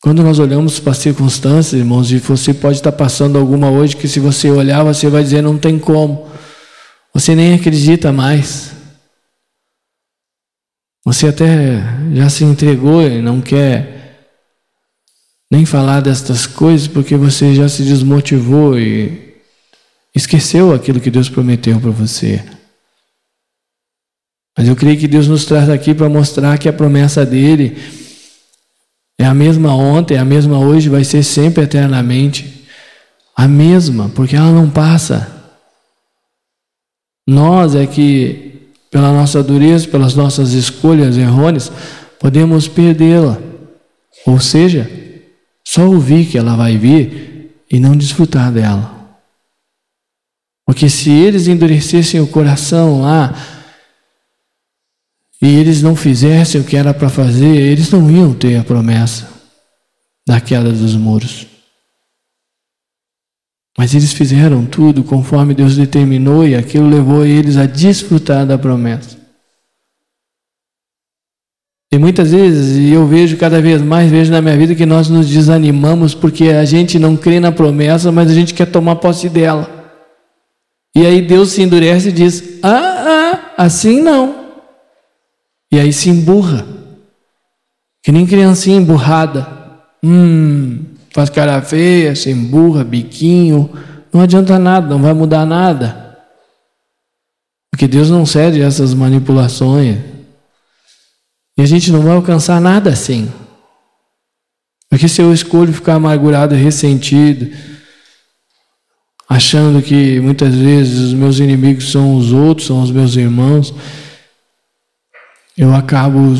Quando 0.00 0.22
nós 0.22 0.38
olhamos 0.38 0.78
para 0.78 0.92
as 0.92 0.98
circunstâncias, 0.98 1.72
irmãos, 1.72 2.12
e 2.12 2.18
você 2.18 2.54
pode 2.54 2.76
estar 2.76 2.92
passando 2.92 3.36
alguma 3.36 3.68
hoje 3.68 3.96
que 3.96 4.06
se 4.06 4.20
você 4.20 4.48
olhar, 4.48 4.84
você 4.84 5.08
vai 5.08 5.24
dizer 5.24 5.42
não 5.42 5.58
tem 5.58 5.76
como. 5.76 6.28
Você 7.12 7.34
nem 7.34 7.54
acredita 7.54 8.12
mais. 8.12 8.72
Você 11.04 11.28
até 11.28 11.82
já 12.14 12.28
se 12.28 12.44
entregou 12.44 13.02
e 13.02 13.20
não 13.20 13.40
quer 13.40 13.97
nem 15.50 15.64
falar 15.64 16.00
destas 16.00 16.46
coisas 16.46 16.86
porque 16.86 17.16
você 17.16 17.54
já 17.54 17.68
se 17.68 17.82
desmotivou 17.82 18.78
e 18.78 19.36
esqueceu 20.14 20.74
aquilo 20.74 21.00
que 21.00 21.10
Deus 21.10 21.28
prometeu 21.28 21.80
para 21.80 21.90
você. 21.90 22.44
Mas 24.56 24.66
eu 24.66 24.74
creio 24.74 24.98
que 24.98 25.06
Deus 25.06 25.28
nos 25.28 25.44
traz 25.44 25.70
aqui 25.70 25.94
para 25.94 26.08
mostrar 26.08 26.58
que 26.58 26.68
a 26.68 26.72
promessa 26.72 27.24
dele 27.24 27.78
é 29.16 29.24
a 29.24 29.32
mesma 29.32 29.74
ontem, 29.74 30.16
é 30.16 30.18
a 30.18 30.24
mesma 30.24 30.58
hoje, 30.58 30.88
vai 30.88 31.04
ser 31.04 31.22
sempre 31.22 31.64
eternamente 31.64 32.66
a 33.36 33.46
mesma, 33.46 34.08
porque 34.10 34.34
ela 34.34 34.50
não 34.50 34.68
passa. 34.68 35.32
Nós 37.26 37.74
é 37.74 37.86
que, 37.86 38.68
pela 38.90 39.12
nossa 39.12 39.42
dureza, 39.42 39.86
pelas 39.86 40.14
nossas 40.14 40.52
escolhas 40.52 41.16
errôneas, 41.16 41.70
podemos 42.18 42.66
perdê-la. 42.66 43.38
Ou 44.26 44.40
seja, 44.40 44.90
só 45.70 45.86
ouvir 45.86 46.24
que 46.24 46.38
ela 46.38 46.56
vai 46.56 46.78
vir 46.78 47.62
e 47.70 47.78
não 47.78 47.94
desfrutar 47.94 48.50
dela. 48.50 49.20
Porque 50.64 50.88
se 50.88 51.10
eles 51.10 51.46
endurecessem 51.46 52.22
o 52.22 52.26
coração 52.26 53.02
lá, 53.02 53.34
e 55.42 55.46
eles 55.46 55.82
não 55.82 55.94
fizessem 55.94 56.58
o 56.58 56.64
que 56.64 56.74
era 56.74 56.94
para 56.94 57.10
fazer, 57.10 57.54
eles 57.54 57.90
não 57.90 58.10
iam 58.10 58.32
ter 58.32 58.56
a 58.56 58.64
promessa 58.64 59.28
da 60.26 60.40
queda 60.40 60.72
dos 60.72 60.96
muros. 60.96 61.46
Mas 63.76 63.92
eles 63.92 64.14
fizeram 64.14 64.64
tudo 64.64 65.04
conforme 65.04 65.52
Deus 65.52 65.76
determinou 65.76 66.48
e 66.48 66.54
aquilo 66.54 66.88
levou 66.88 67.26
eles 67.26 67.58
a 67.58 67.66
desfrutar 67.66 68.46
da 68.46 68.56
promessa. 68.56 69.17
E 71.90 71.96
muitas 71.96 72.32
vezes, 72.32 72.76
e 72.76 72.92
eu 72.92 73.06
vejo 73.06 73.38
cada 73.38 73.62
vez 73.62 73.80
mais, 73.80 74.10
vejo 74.10 74.30
na 74.30 74.42
minha 74.42 74.56
vida 74.56 74.74
que 74.74 74.84
nós 74.84 75.08
nos 75.08 75.26
desanimamos 75.26 76.14
porque 76.14 76.48
a 76.48 76.64
gente 76.64 76.98
não 76.98 77.16
crê 77.16 77.40
na 77.40 77.50
promessa, 77.50 78.12
mas 78.12 78.30
a 78.30 78.34
gente 78.34 78.52
quer 78.52 78.66
tomar 78.66 78.96
posse 78.96 79.28
dela. 79.28 79.68
E 80.94 81.06
aí 81.06 81.22
Deus 81.22 81.50
se 81.50 81.62
endurece 81.62 82.10
e 82.10 82.12
diz: 82.12 82.58
Ah, 82.62 82.72
ah, 83.56 83.64
assim 83.64 84.02
não. 84.02 84.48
E 85.72 85.78
aí 85.78 85.92
se 85.92 86.10
emburra. 86.10 86.66
Que 88.02 88.12
nem 88.12 88.26
criancinha 88.26 88.76
emburrada. 88.76 89.46
Hum, 90.02 90.84
faz 91.10 91.30
cara 91.30 91.60
feia, 91.62 92.14
se 92.14 92.30
emburra, 92.30 92.84
biquinho. 92.84 93.70
Não 94.12 94.20
adianta 94.20 94.58
nada, 94.58 94.88
não 94.88 95.00
vai 95.00 95.14
mudar 95.14 95.46
nada. 95.46 96.18
Porque 97.70 97.88
Deus 97.88 98.10
não 98.10 98.26
cede 98.26 98.62
a 98.62 98.66
essas 98.66 98.92
manipulações. 98.92 100.17
E 101.58 101.62
a 101.62 101.66
gente 101.66 101.90
não 101.90 102.02
vai 102.02 102.14
alcançar 102.14 102.60
nada 102.60 102.90
assim. 102.90 103.28
Porque 104.88 105.08
se 105.08 105.20
eu 105.20 105.34
escolho 105.34 105.72
ficar 105.72 105.94
amargurado 105.94 106.54
e 106.54 106.62
ressentido, 106.62 107.50
achando 109.28 109.82
que 109.82 110.20
muitas 110.20 110.54
vezes 110.54 110.98
os 111.00 111.14
meus 111.14 111.40
inimigos 111.40 111.90
são 111.90 112.16
os 112.16 112.32
outros, 112.32 112.68
são 112.68 112.80
os 112.80 112.92
meus 112.92 113.16
irmãos, 113.16 113.74
eu 115.56 115.74
acabo 115.74 116.36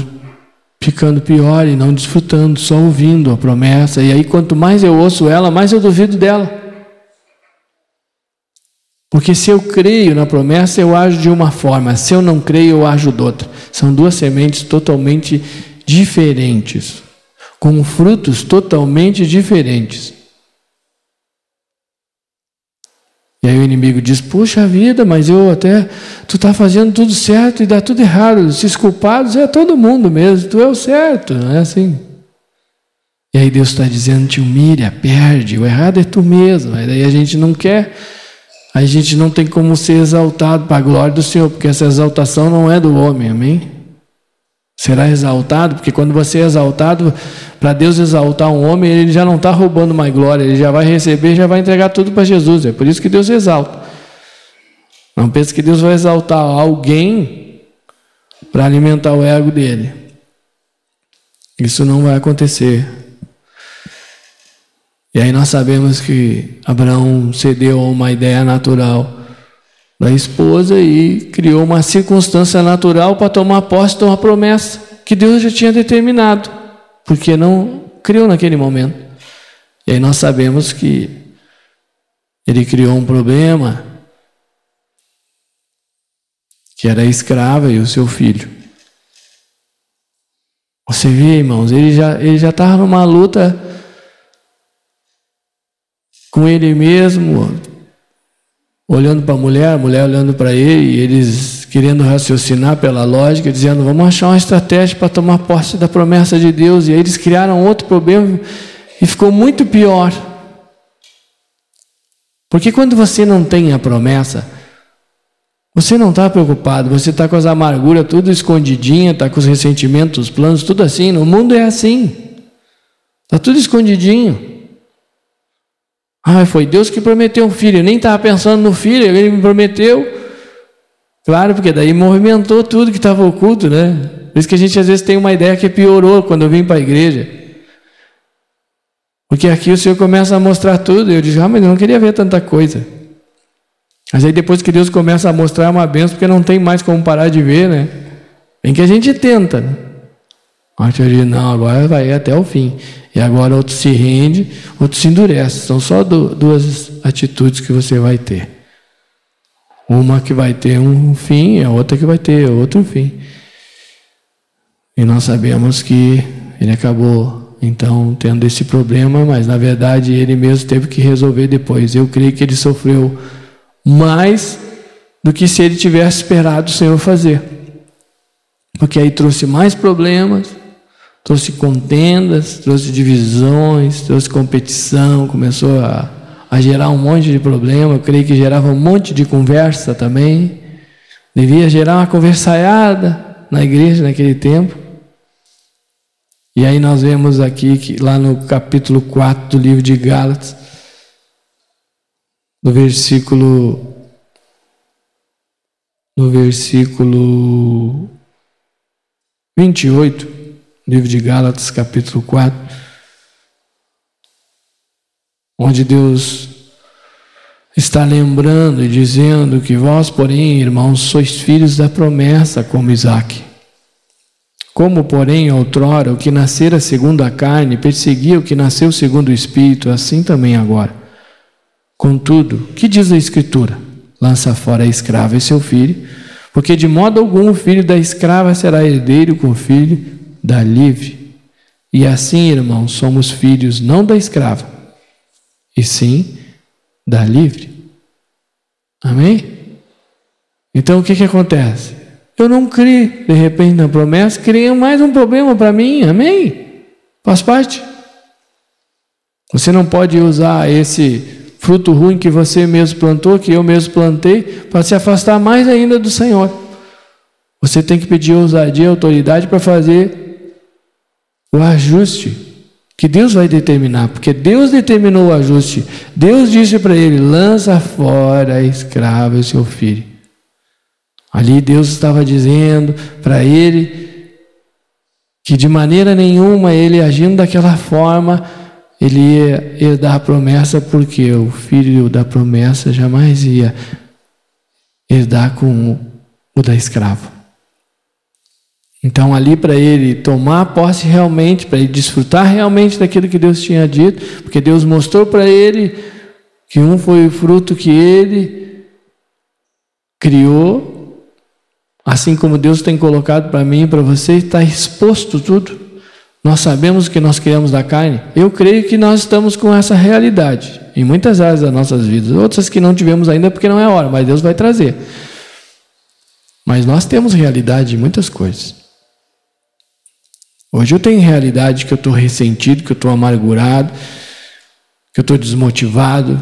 ficando 0.81 1.21
pior 1.21 1.67
e 1.67 1.75
não 1.75 1.93
desfrutando, 1.93 2.61
só 2.61 2.77
ouvindo 2.77 3.33
a 3.33 3.37
promessa. 3.37 4.01
E 4.01 4.13
aí, 4.13 4.23
quanto 4.23 4.55
mais 4.55 4.85
eu 4.85 4.97
ouço 4.97 5.29
ela, 5.29 5.51
mais 5.51 5.73
eu 5.73 5.81
duvido 5.81 6.17
dela. 6.17 6.68
Porque 9.11 9.35
se 9.35 9.51
eu 9.51 9.61
creio 9.61 10.15
na 10.15 10.27
promessa, 10.27 10.81
eu 10.81 10.95
ajo 10.95 11.19
de 11.19 11.31
uma 11.31 11.51
forma, 11.51 11.97
se 11.97 12.13
eu 12.13 12.21
não 12.21 12.41
creio, 12.41 12.79
eu 12.79 12.87
ajo 12.87 13.11
de 13.11 13.23
outra. 13.23 13.49
São 13.73 13.95
duas 13.95 14.15
sementes 14.15 14.63
totalmente 14.63 15.43
diferentes, 15.87 17.03
com 17.59 17.83
frutos 17.83 18.43
totalmente 18.43 19.27
diferentes. 19.27 20.13
E 23.43 23.49
aí 23.49 23.59
o 23.59 23.63
inimigo 23.63 24.03
diz: 24.03 24.21
Puxa 24.21 24.67
vida, 24.67 25.05
mas 25.05 25.29
eu 25.29 25.51
até. 25.51 25.89
Tu 26.27 26.37
está 26.37 26.53
fazendo 26.53 26.93
tudo 26.93 27.15
certo 27.15 27.63
e 27.63 27.67
dá 27.67 27.81
tudo 27.81 28.03
errado. 28.03 28.49
Esses 28.49 28.77
culpados 28.77 29.37
é 29.37 29.47
todo 29.47 29.77
mundo 29.77 30.11
mesmo, 30.11 30.51
tu 30.51 30.61
é 30.61 30.67
o 30.67 30.75
certo, 30.75 31.35
não 31.35 31.55
é 31.55 31.59
assim? 31.61 31.99
E 33.33 33.39
aí 33.39 33.51
Deus 33.51 33.69
está 33.69 33.85
dizendo: 33.85 34.27
Te 34.27 34.41
humilha, 34.41 34.91
perde, 34.91 35.57
o 35.57 35.65
errado 35.65 36.01
é 36.01 36.05
tu 36.05 36.23
mesmo. 36.23 36.75
Aí 36.75 37.05
a 37.05 37.11
gente 37.11 37.37
não 37.37 37.55
quer, 37.55 37.97
a 38.75 38.85
gente 38.85 39.17
não 39.17 39.31
tem 39.31 39.47
como 39.47 39.77
ser 39.77 39.95
exaltado 39.95 40.67
para 40.67 40.77
a 40.77 40.81
glória 40.81 41.15
do 41.15 41.23
Senhor, 41.23 41.51
porque 41.51 41.69
essa 41.69 41.87
exaltação 41.87 42.51
não 42.51 42.71
é 42.71 42.79
do 42.79 42.95
homem, 42.95 43.31
amém? 43.31 43.71
Será 44.79 45.09
exaltado, 45.09 45.75
porque 45.75 45.91
quando 45.91 46.13
você 46.13 46.39
é 46.39 46.43
exaltado, 46.43 47.13
para 47.59 47.73
Deus 47.73 47.99
exaltar 47.99 48.53
um 48.53 48.65
homem, 48.65 48.91
ele 48.91 49.13
já 49.13 49.25
não 49.25 49.35
está 49.35 49.51
roubando 49.51 49.93
mais 49.93 50.15
glória, 50.15 50.45
ele 50.45 50.55
já 50.55 50.71
vai 50.71 50.85
receber, 50.85 51.35
já 51.35 51.47
vai 51.47 51.61
entregar 51.61 51.89
tudo 51.89 52.13
para 52.13 52.23
Jesus. 52.25 52.65
É 52.65 52.73
por 52.73 52.87
isso 52.87 53.03
que 53.03 53.09
Deus 53.09 53.29
exalta. 53.29 53.81
Não 55.17 55.29
pense 55.29 55.53
que 55.53 55.63
Deus 55.63 55.81
vai 55.81 55.95
exaltar 55.95 56.39
alguém 56.39 57.63
para 58.53 58.67
alimentar 58.67 59.15
o 59.15 59.25
ego 59.25 59.51
dele. 59.51 59.93
Isso 61.59 61.85
não 61.85 62.03
vai 62.03 62.15
acontecer. 62.15 62.87
E 65.19 65.21
aí 65.21 65.33
nós 65.33 65.49
sabemos 65.49 66.01
que 66.01 66.61
Abraão 66.65 67.33
cedeu 67.33 67.81
a 67.81 67.89
uma 67.89 68.13
ideia 68.13 68.45
natural 68.45 69.19
da 69.99 70.13
esposa 70.13 70.79
e 70.79 71.23
criou 71.33 71.65
uma 71.65 71.83
circunstância 71.83 72.63
natural 72.63 73.17
para 73.17 73.29
tomar 73.29 73.63
posse 73.63 73.99
de 73.99 74.05
uma 74.05 74.17
promessa 74.17 74.81
que 75.05 75.17
Deus 75.17 75.43
já 75.43 75.51
tinha 75.51 75.73
determinado, 75.73 76.49
porque 77.05 77.37
não 77.37 77.91
criou 78.01 78.29
naquele 78.29 78.55
momento. 78.55 78.95
E 79.89 79.91
aí 79.91 79.99
nós 79.99 80.19
sabemos 80.19 80.73
que 80.73 81.11
ele 82.47 82.65
criou 82.65 82.97
um 82.97 83.05
problema 83.05 83.85
que 86.77 86.87
era 86.87 87.03
a 87.03 87.07
escrava 87.07 87.73
e 87.73 87.81
o 87.81 87.87
seu 87.89 88.07
filho. 88.07 88.49
Você 90.89 91.09
vê, 91.09 91.39
irmãos, 91.39 91.73
ele 91.73 91.93
já 91.93 92.21
ele 92.21 92.39
já 92.39 92.51
estava 92.51 92.77
numa 92.77 93.03
luta 93.03 93.68
com 96.31 96.47
ele 96.47 96.75
mesmo, 96.75 97.59
olhando 98.89 99.23
para 99.23 99.35
a 99.35 99.39
mulher, 99.39 99.69
a 99.75 99.79
mulher 99.79 100.05
olhando 100.05 100.35
para 100.35 100.53
ele, 100.53 100.97
e 100.97 101.01
eles 101.01 101.65
querendo 101.71 102.03
raciocinar 102.03 102.77
pela 102.77 103.05
lógica, 103.05 103.53
dizendo: 103.53 103.85
vamos 103.85 104.07
achar 104.07 104.29
uma 104.29 104.37
estratégia 104.37 104.97
para 104.97 105.09
tomar 105.09 105.39
posse 105.39 105.77
da 105.77 105.89
promessa 105.89 106.39
de 106.39 106.51
Deus. 106.51 106.89
E 106.89 106.93
aí 106.93 106.99
eles 106.99 107.17
criaram 107.17 107.67
outro 107.67 107.87
problema 107.87 108.41
e 109.01 109.07
ficou 109.07 109.31
muito 109.31 109.65
pior. 109.67 110.13
Porque 112.51 112.73
quando 112.73 112.97
você 112.97 113.27
não 113.27 113.45
tem 113.45 113.73
a 113.73 113.79
promessa, 113.79 114.47
você 115.75 115.99
não 115.99 116.11
está 116.11 116.29
preocupado, 116.31 116.89
você 116.89 117.11
está 117.11 117.29
com 117.29 117.37
as 117.37 117.47
amarguras 117.47 118.07
tudo 118.09 118.33
escondidinha, 118.33 119.13
está 119.13 119.29
com 119.29 119.39
os 119.39 119.47
ressentimentos, 119.47 120.19
os 120.19 120.31
planos, 120.31 120.63
tudo 120.63 120.83
assim. 120.83 121.13
No 121.13 121.27
mundo 121.27 121.55
é 121.55 121.63
assim. 121.63 122.17
Está 123.25 123.39
tudo 123.39 123.59
escondidinho. 123.59 124.58
Ah, 126.31 126.45
foi 126.45 126.67
Deus 126.67 126.91
que 126.91 127.01
prometeu 127.01 127.47
um 127.47 127.51
filho. 127.51 127.79
Eu 127.79 127.83
nem 127.83 127.97
estava 127.97 128.19
pensando 128.19 128.61
no 128.61 128.75
filho, 128.75 129.07
ele 129.07 129.31
me 129.31 129.41
prometeu. 129.41 130.07
Claro, 131.25 131.55
porque 131.55 131.73
daí 131.73 131.95
movimentou 131.95 132.63
tudo 132.63 132.91
que 132.91 132.99
estava 132.99 133.25
oculto, 133.25 133.71
né? 133.71 134.11
Por 134.31 134.39
isso 134.39 134.47
que 134.47 134.55
a 134.55 134.59
gente 134.59 134.79
às 134.79 134.87
vezes 134.87 135.01
tem 135.01 135.17
uma 135.17 135.33
ideia 135.33 135.57
que 135.57 135.67
piorou 135.71 136.23
quando 136.23 136.43
eu 136.43 136.51
vim 136.51 136.63
para 136.63 136.77
a 136.77 136.81
igreja. 136.81 137.27
Porque 139.27 139.49
aqui 139.49 139.71
o 139.71 139.79
Senhor 139.79 139.97
começa 139.97 140.37
a 140.37 140.39
mostrar 140.39 140.77
tudo. 140.77 141.11
E 141.11 141.15
eu 141.15 141.23
digo, 141.23 141.41
ah, 141.41 141.49
mas 141.49 141.63
eu 141.63 141.69
não 141.71 141.77
queria 141.79 141.99
ver 141.99 142.13
tanta 142.13 142.43
coisa. 142.43 142.87
Mas 144.13 144.23
aí 144.23 144.31
depois 144.33 144.61
que 144.61 144.71
Deus 144.71 144.91
começa 144.91 145.31
a 145.31 145.33
mostrar 145.33 145.71
uma 145.71 145.87
benção, 145.87 146.11
porque 146.11 146.27
não 146.27 146.43
tem 146.43 146.59
mais 146.59 146.83
como 146.83 147.03
parar 147.03 147.31
de 147.31 147.41
ver, 147.41 147.71
né? 147.71 147.89
Bem 148.63 148.75
que 148.75 148.83
a 148.83 148.87
gente 148.87 149.15
tenta, 149.15 149.63
né? 149.63 149.75
A 150.79 150.91
gente 150.91 151.09
diz, 151.09 151.25
não, 151.25 151.55
agora 151.55 151.89
vai 151.89 152.13
até 152.13 152.37
o 152.37 152.45
fim. 152.45 152.77
E 153.19 153.21
agora 153.21 153.57
outro 153.57 153.75
se 153.75 153.91
rende, 153.91 154.47
outro 154.79 154.97
se 154.97 155.09
endurece. 155.09 155.67
São 155.67 155.81
só 155.81 156.05
duas 156.05 156.93
atitudes 157.03 157.59
que 157.59 157.73
você 157.73 157.99
vai 157.99 158.17
ter. 158.17 158.49
Uma 159.89 160.21
que 160.21 160.33
vai 160.33 160.55
ter 160.55 160.79
um 160.79 161.17
fim, 161.17 161.65
a 161.65 161.69
outra 161.69 161.99
que 161.99 162.07
vai 162.07 162.17
ter 162.17 162.49
outro 162.49 162.85
fim. 162.85 163.19
E 164.97 165.05
nós 165.05 165.25
sabemos 165.25 165.83
que 165.83 166.23
ele 166.61 166.71
acabou 166.71 167.59
então 167.61 168.15
tendo 168.15 168.47
esse 168.47 168.65
problema, 168.65 169.25
mas 169.25 169.49
na 169.49 169.59
verdade 169.59 170.13
ele 170.13 170.37
mesmo 170.37 170.69
teve 170.69 170.87
que 170.87 171.01
resolver 171.01 171.49
depois. 171.49 171.97
Eu 171.97 172.07
creio 172.07 172.31
que 172.31 172.45
ele 172.45 172.55
sofreu 172.55 173.19
mais 173.85 174.61
do 175.25 175.33
que 175.33 175.49
se 175.49 175.61
ele 175.61 175.75
tivesse 175.75 176.19
esperado 176.19 176.69
o 176.69 176.73
Senhor 176.73 176.97
fazer. 176.99 177.43
Porque 178.79 179.01
aí 179.01 179.11
trouxe 179.11 179.45
mais 179.45 179.75
problemas, 179.75 180.55
trouxe 181.25 181.53
contendas, 181.53 182.59
trouxe 182.59 182.91
divisões, 182.91 184.03
trouxe 184.03 184.29
competição, 184.29 185.27
começou 185.29 185.81
a, 185.81 186.11
a 186.51 186.61
gerar 186.61 186.89
um 186.91 186.99
monte 186.99 187.31
de 187.31 187.39
problema. 187.39 187.95
Eu 187.95 188.01
creio 188.01 188.25
que 188.25 188.35
gerava 188.35 188.69
um 188.69 188.79
monte 188.79 189.13
de 189.13 189.25
conversa 189.25 189.95
também. 189.95 190.61
Devia 191.35 191.69
gerar 191.69 191.97
uma 191.97 192.07
conversaiada 192.07 193.47
na 193.51 193.63
igreja 193.63 194.03
naquele 194.03 194.35
tempo. 194.35 194.77
E 196.57 196.67
aí 196.67 196.81
nós 196.81 197.03
vemos 197.03 197.39
aqui 197.41 197.79
que 197.79 198.03
lá 198.03 198.19
no 198.19 198.47
capítulo 198.47 199.01
4 199.01 199.57
do 199.57 199.63
livro 199.63 199.83
de 199.83 199.97
Gálatas, 199.97 200.57
no 202.63 202.73
versículo 202.73 203.95
no 206.19 206.31
versículo 206.31 208.11
28, 209.57 210.38
livro 210.89 211.07
de 211.07 211.21
Gálatas, 211.21 211.71
capítulo 211.71 212.23
4, 212.23 212.59
onde 215.61 215.85
Deus 215.85 216.49
está 217.77 218.07
lembrando 218.07 218.83
e 218.83 218.89
dizendo 218.89 219.61
que 219.61 219.77
vós, 219.77 220.09
porém, 220.09 220.59
irmãos, 220.59 221.01
sois 221.01 221.43
filhos 221.43 221.77
da 221.77 221.91
promessa, 221.91 222.65
como 222.65 222.91
Isaac. 222.91 223.45
Como, 224.73 225.05
porém, 225.05 225.53
outrora 225.53 226.11
o 226.11 226.17
que 226.17 226.31
nascera 226.31 226.81
segundo 226.81 227.23
a 227.23 227.31
carne 227.31 227.77
perseguia 227.77 228.39
o 228.39 228.43
que 228.43 228.55
nasceu 228.55 228.91
segundo 228.91 229.29
o 229.29 229.33
Espírito, 229.33 229.91
assim 229.91 230.23
também 230.23 230.57
agora. 230.57 230.95
Contudo, 231.99 232.67
que 232.75 232.89
diz 232.89 233.13
a 233.13 233.17
Escritura? 233.17 233.79
Lança 234.19 234.55
fora 234.55 234.85
a 234.85 234.87
escrava 234.87 235.37
e 235.37 235.41
seu 235.41 235.61
filho, 235.61 236.09
porque 236.51 236.75
de 236.75 236.89
modo 236.89 237.21
algum 237.21 237.51
o 237.51 237.55
filho 237.55 237.85
da 237.85 237.97
escrava 237.99 238.55
será 238.55 238.83
herdeiro 238.83 239.37
com 239.37 239.51
o 239.51 239.55
filho 239.55 240.18
da 240.43 240.63
livre. 240.63 241.37
E 241.93 242.07
assim, 242.07 242.51
irmãos, 242.51 242.93
somos 242.93 243.31
filhos 243.31 243.81
não 243.81 244.05
da 244.05 244.17
escrava, 244.17 244.67
e 245.77 245.83
sim 245.83 246.39
da 247.07 247.25
livre. 247.25 247.71
Amém? 249.03 249.59
Então 250.75 251.01
o 251.01 251.03
que, 251.03 251.17
que 251.17 251.25
acontece? 251.25 251.95
Eu 252.37 252.49
não 252.49 252.67
criei, 252.67 253.25
de 253.27 253.33
repente, 253.33 253.75
na 253.75 253.89
promessa, 253.89 254.41
criei 254.41 254.71
mais 254.73 255.01
um 255.01 255.13
problema 255.13 255.57
para 255.57 255.73
mim, 255.73 256.03
amém? 256.03 256.85
Faz 257.25 257.43
parte. 257.43 257.83
Você 259.53 259.73
não 259.73 259.85
pode 259.85 260.19
usar 260.19 260.71
esse 260.71 261.55
fruto 261.59 261.93
ruim 261.93 262.19
que 262.19 262.31
você 262.31 262.67
mesmo 262.67 263.01
plantou, 263.01 263.39
que 263.39 263.53
eu 263.53 263.63
mesmo 263.63 263.95
plantei, 263.95 264.43
para 264.43 264.83
se 264.83 264.95
afastar 264.95 265.41
mais 265.41 265.67
ainda 265.67 265.99
do 265.99 266.11
Senhor. 266.11 266.51
Você 267.61 267.83
tem 267.83 267.99
que 267.99 268.07
pedir 268.07 268.35
ousadia 268.35 268.85
e 268.85 268.89
autoridade 268.89 269.49
para 269.49 269.59
fazer 269.59 270.28
o 271.53 271.59
ajuste 271.59 272.49
que 272.97 273.07
Deus 273.07 273.35
vai 273.35 273.47
determinar, 273.47 274.09
porque 274.09 274.33
Deus 274.33 274.73
determinou 274.73 275.29
o 275.29 275.33
ajuste. 275.33 275.85
Deus 276.17 276.51
disse 276.51 276.79
para 276.81 276.97
ele: 276.97 277.19
lança 277.19 277.79
fora 277.79 278.55
a 278.55 278.63
escrava 278.63 279.39
e 279.39 279.45
seu 279.45 279.65
filho. 279.65 280.05
Ali 281.33 281.61
Deus 281.61 281.89
estava 281.89 282.25
dizendo 282.25 282.95
para 283.23 283.45
ele 283.45 284.09
que 285.45 285.57
de 285.57 285.69
maneira 285.69 286.15
nenhuma 286.15 286.73
ele 286.73 287.01
agindo 287.01 287.37
daquela 287.37 287.77
forma 287.77 288.45
ele 289.01 289.21
ia 289.21 289.77
herdar 289.81 290.17
a 290.17 290.21
promessa 290.21 290.81
porque 290.81 291.31
o 291.33 291.51
filho 291.51 292.09
da 292.09 292.25
promessa 292.25 292.93
jamais 292.93 293.45
ia 293.45 293.75
herdar 295.09 295.55
com 295.55 295.97
o 296.57 296.63
da 296.63 296.75
escravo. 296.75 297.38
Então, 299.03 299.35
ali 299.35 299.57
para 299.57 299.77
ele 299.77 300.17
tomar 300.17 300.67
posse 300.67 301.07
realmente, 301.07 301.67
para 301.67 301.79
ele 301.79 301.89
desfrutar 301.89 302.47
realmente 302.47 302.99
daquilo 302.99 303.29
que 303.29 303.39
Deus 303.39 303.63
tinha 303.63 303.87
dito, 303.87 304.43
porque 304.43 304.61
Deus 304.61 304.85
mostrou 304.85 305.25
para 305.25 305.47
ele 305.47 305.97
que 306.69 306.81
um 306.81 306.99
foi 306.99 307.27
o 307.27 307.31
fruto 307.31 307.77
que 307.77 307.91
ele 307.91 308.85
criou, 310.21 311.25
assim 312.05 312.35
como 312.35 312.59
Deus 312.59 312.83
tem 312.83 312.99
colocado 312.99 313.51
para 313.51 313.65
mim 313.65 313.83
e 313.83 313.87
para 313.87 314.03
você, 314.03 314.35
está 314.35 314.63
exposto 314.63 315.39
tudo. 315.39 315.79
Nós 316.43 316.61
sabemos 316.61 317.09
que 317.09 317.21
nós 317.21 317.39
criamos 317.39 317.71
da 317.71 317.83
carne. 317.83 318.21
Eu 318.35 318.51
creio 318.51 318.85
que 318.89 318.97
nós 318.97 319.21
estamos 319.21 319.55
com 319.55 319.75
essa 319.75 319.95
realidade 319.95 320.81
em 320.97 321.05
muitas 321.05 321.41
áreas 321.41 321.61
das 321.61 321.73
nossas 321.73 322.07
vidas, 322.07 322.31
outras 322.33 322.69
que 322.69 322.81
não 322.81 322.95
tivemos 322.95 323.29
ainda 323.29 323.51
porque 323.51 323.69
não 323.69 323.79
é 323.79 323.87
hora, 323.87 324.09
mas 324.09 324.27
Deus 324.27 324.41
vai 324.41 324.55
trazer. 324.55 324.95
Mas 326.67 326.85
nós 326.85 327.05
temos 327.05 327.33
realidade 327.33 327.95
em 327.95 327.99
muitas 327.99 328.29
coisas. 328.29 328.78
Hoje 330.71 330.95
eu 330.95 331.01
tenho 331.01 331.21
realidade 331.21 331.87
que 331.87 331.93
eu 331.93 331.97
estou 331.97 332.13
ressentido, 332.13 332.85
que 332.85 332.93
eu 332.93 332.97
estou 332.97 333.11
amargurado, 333.11 333.93
que 335.15 335.21
eu 335.21 335.23
estou 335.23 335.39
desmotivado. 335.39 336.41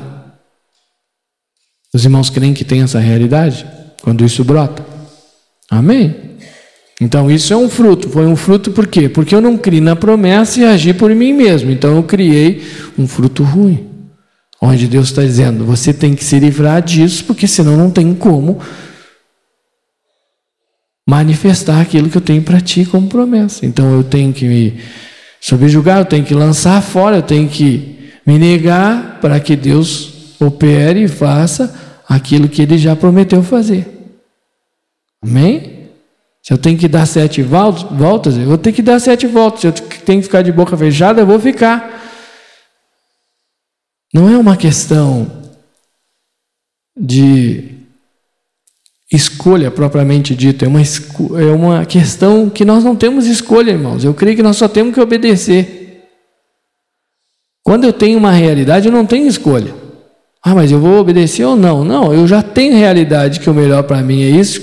Os 1.95 2.05
irmãos 2.05 2.29
creem 2.29 2.53
que 2.53 2.65
tem 2.65 2.83
essa 2.83 2.99
realidade 2.99 3.67
quando 4.03 4.25
isso 4.25 4.43
brota? 4.45 4.85
Amém? 5.71 6.27
Então 7.01 7.31
isso 7.31 7.53
é 7.53 7.57
um 7.57 7.69
fruto. 7.69 8.09
Foi 8.09 8.27
um 8.27 8.37
fruto 8.37 8.73
por 8.73 8.87
quê? 8.87 9.09
Porque 9.09 9.35
eu 9.35 9.41
não 9.41 9.57
criei 9.57 9.81
na 9.81 9.95
promessa 9.95 10.61
e 10.61 10.65
agi 10.65 10.93
por 10.93 11.15
mim 11.15 11.33
mesmo. 11.33 11.71
Então 11.71 11.95
eu 11.95 12.03
criei 12.03 12.62
um 12.99 13.07
fruto 13.07 13.43
ruim. 13.43 13.89
Onde 14.61 14.89
Deus 14.89 15.09
está 15.09 15.23
dizendo, 15.23 15.65
você 15.65 15.93
tem 15.93 16.15
que 16.15 16.25
se 16.25 16.39
livrar 16.41 16.83
disso, 16.83 17.25
porque 17.25 17.47
senão 17.47 17.77
não 17.77 17.91
tem 17.91 18.15
como 18.15 18.59
manifestar 21.07 21.81
aquilo 21.81 22.11
que 22.11 22.16
eu 22.16 22.23
tenho 22.23 22.42
para 22.42 22.61
ti 22.61 22.85
como 22.85 23.09
promessa. 23.09 23.64
Então 23.64 23.92
eu 23.92 24.03
tenho 24.03 24.33
que 24.33 24.47
me 24.47 24.81
subjugar, 25.40 25.99
eu 25.99 26.05
tenho 26.05 26.25
que 26.25 26.35
lançar 26.35 26.83
fora, 26.83 27.16
eu 27.16 27.23
tenho 27.23 27.49
que 27.49 28.11
me 28.27 28.38
negar 28.38 29.21
para 29.21 29.38
que 29.38 29.55
Deus 29.55 30.35
opere 30.40 31.05
e 31.05 31.09
faça 31.09 31.73
aquilo 32.09 32.49
que 32.49 32.62
ele 32.62 32.77
já 32.77 32.97
prometeu 32.97 33.42
fazer. 33.42 33.87
Amém? 35.23 35.77
Se 36.42 36.53
eu 36.53 36.59
tenho 36.59 36.79
que 36.79 36.88
dar 36.88 37.07
sete 37.07 37.42
voltas, 37.42 38.37
eu 38.37 38.47
vou 38.47 38.59
ter 38.59 38.73
que 38.73 38.83
dar 38.83 39.01
sete 39.01 39.27
voltas. 39.27 39.61
Se 39.61 39.66
eu 39.66 39.73
tenho 39.73 40.21
que 40.21 40.27
ficar 40.27 40.42
de 40.42 40.53
boca 40.53 40.77
fechada, 40.77 41.21
eu 41.21 41.27
vou 41.27 41.40
ficar. 41.40 42.05
Não 44.12 44.29
é 44.29 44.38
uma 44.38 44.57
questão 44.57 45.31
de 46.97 47.76
escolha 49.12 49.71
propriamente 49.71 50.35
dita, 50.35 50.64
é 50.64 50.69
uma, 50.69 50.81
é 50.81 51.53
uma 51.53 51.87
questão 51.87 52.51
que 52.51 52.64
nós 52.64 52.83
não 52.83 52.97
temos 52.97 53.27
escolha, 53.27 53.71
irmãos. 53.71 54.05
Eu 54.05 54.14
creio 54.14 54.37
que 54.37 54.42
nós 54.42 54.57
só 54.57 54.66
temos 54.69 54.95
que 54.95 55.01
obedecer. 55.01 56.05
Quando 57.62 57.85
eu 57.85 57.92
tenho 57.92 58.19
uma 58.19 58.33
realidade, 58.33 58.87
eu 58.87 58.92
não 58.92 59.07
tenho 59.07 59.27
escolha. 59.27 59.75
Ah, 60.42 60.55
mas 60.55 60.71
eu 60.71 60.79
vou 60.79 61.01
obedecer 61.01 61.45
ou 61.45 61.57
não? 61.57 61.85
Não, 61.85 62.14
eu 62.14 62.27
já 62.27 62.40
tenho 62.40 62.77
realidade 62.77 63.40
que 63.40 63.51
o 63.51 63.55
melhor 63.55 63.83
para 63.83 64.01
mim 64.03 64.23
é 64.23 64.29
isso, 64.29 64.61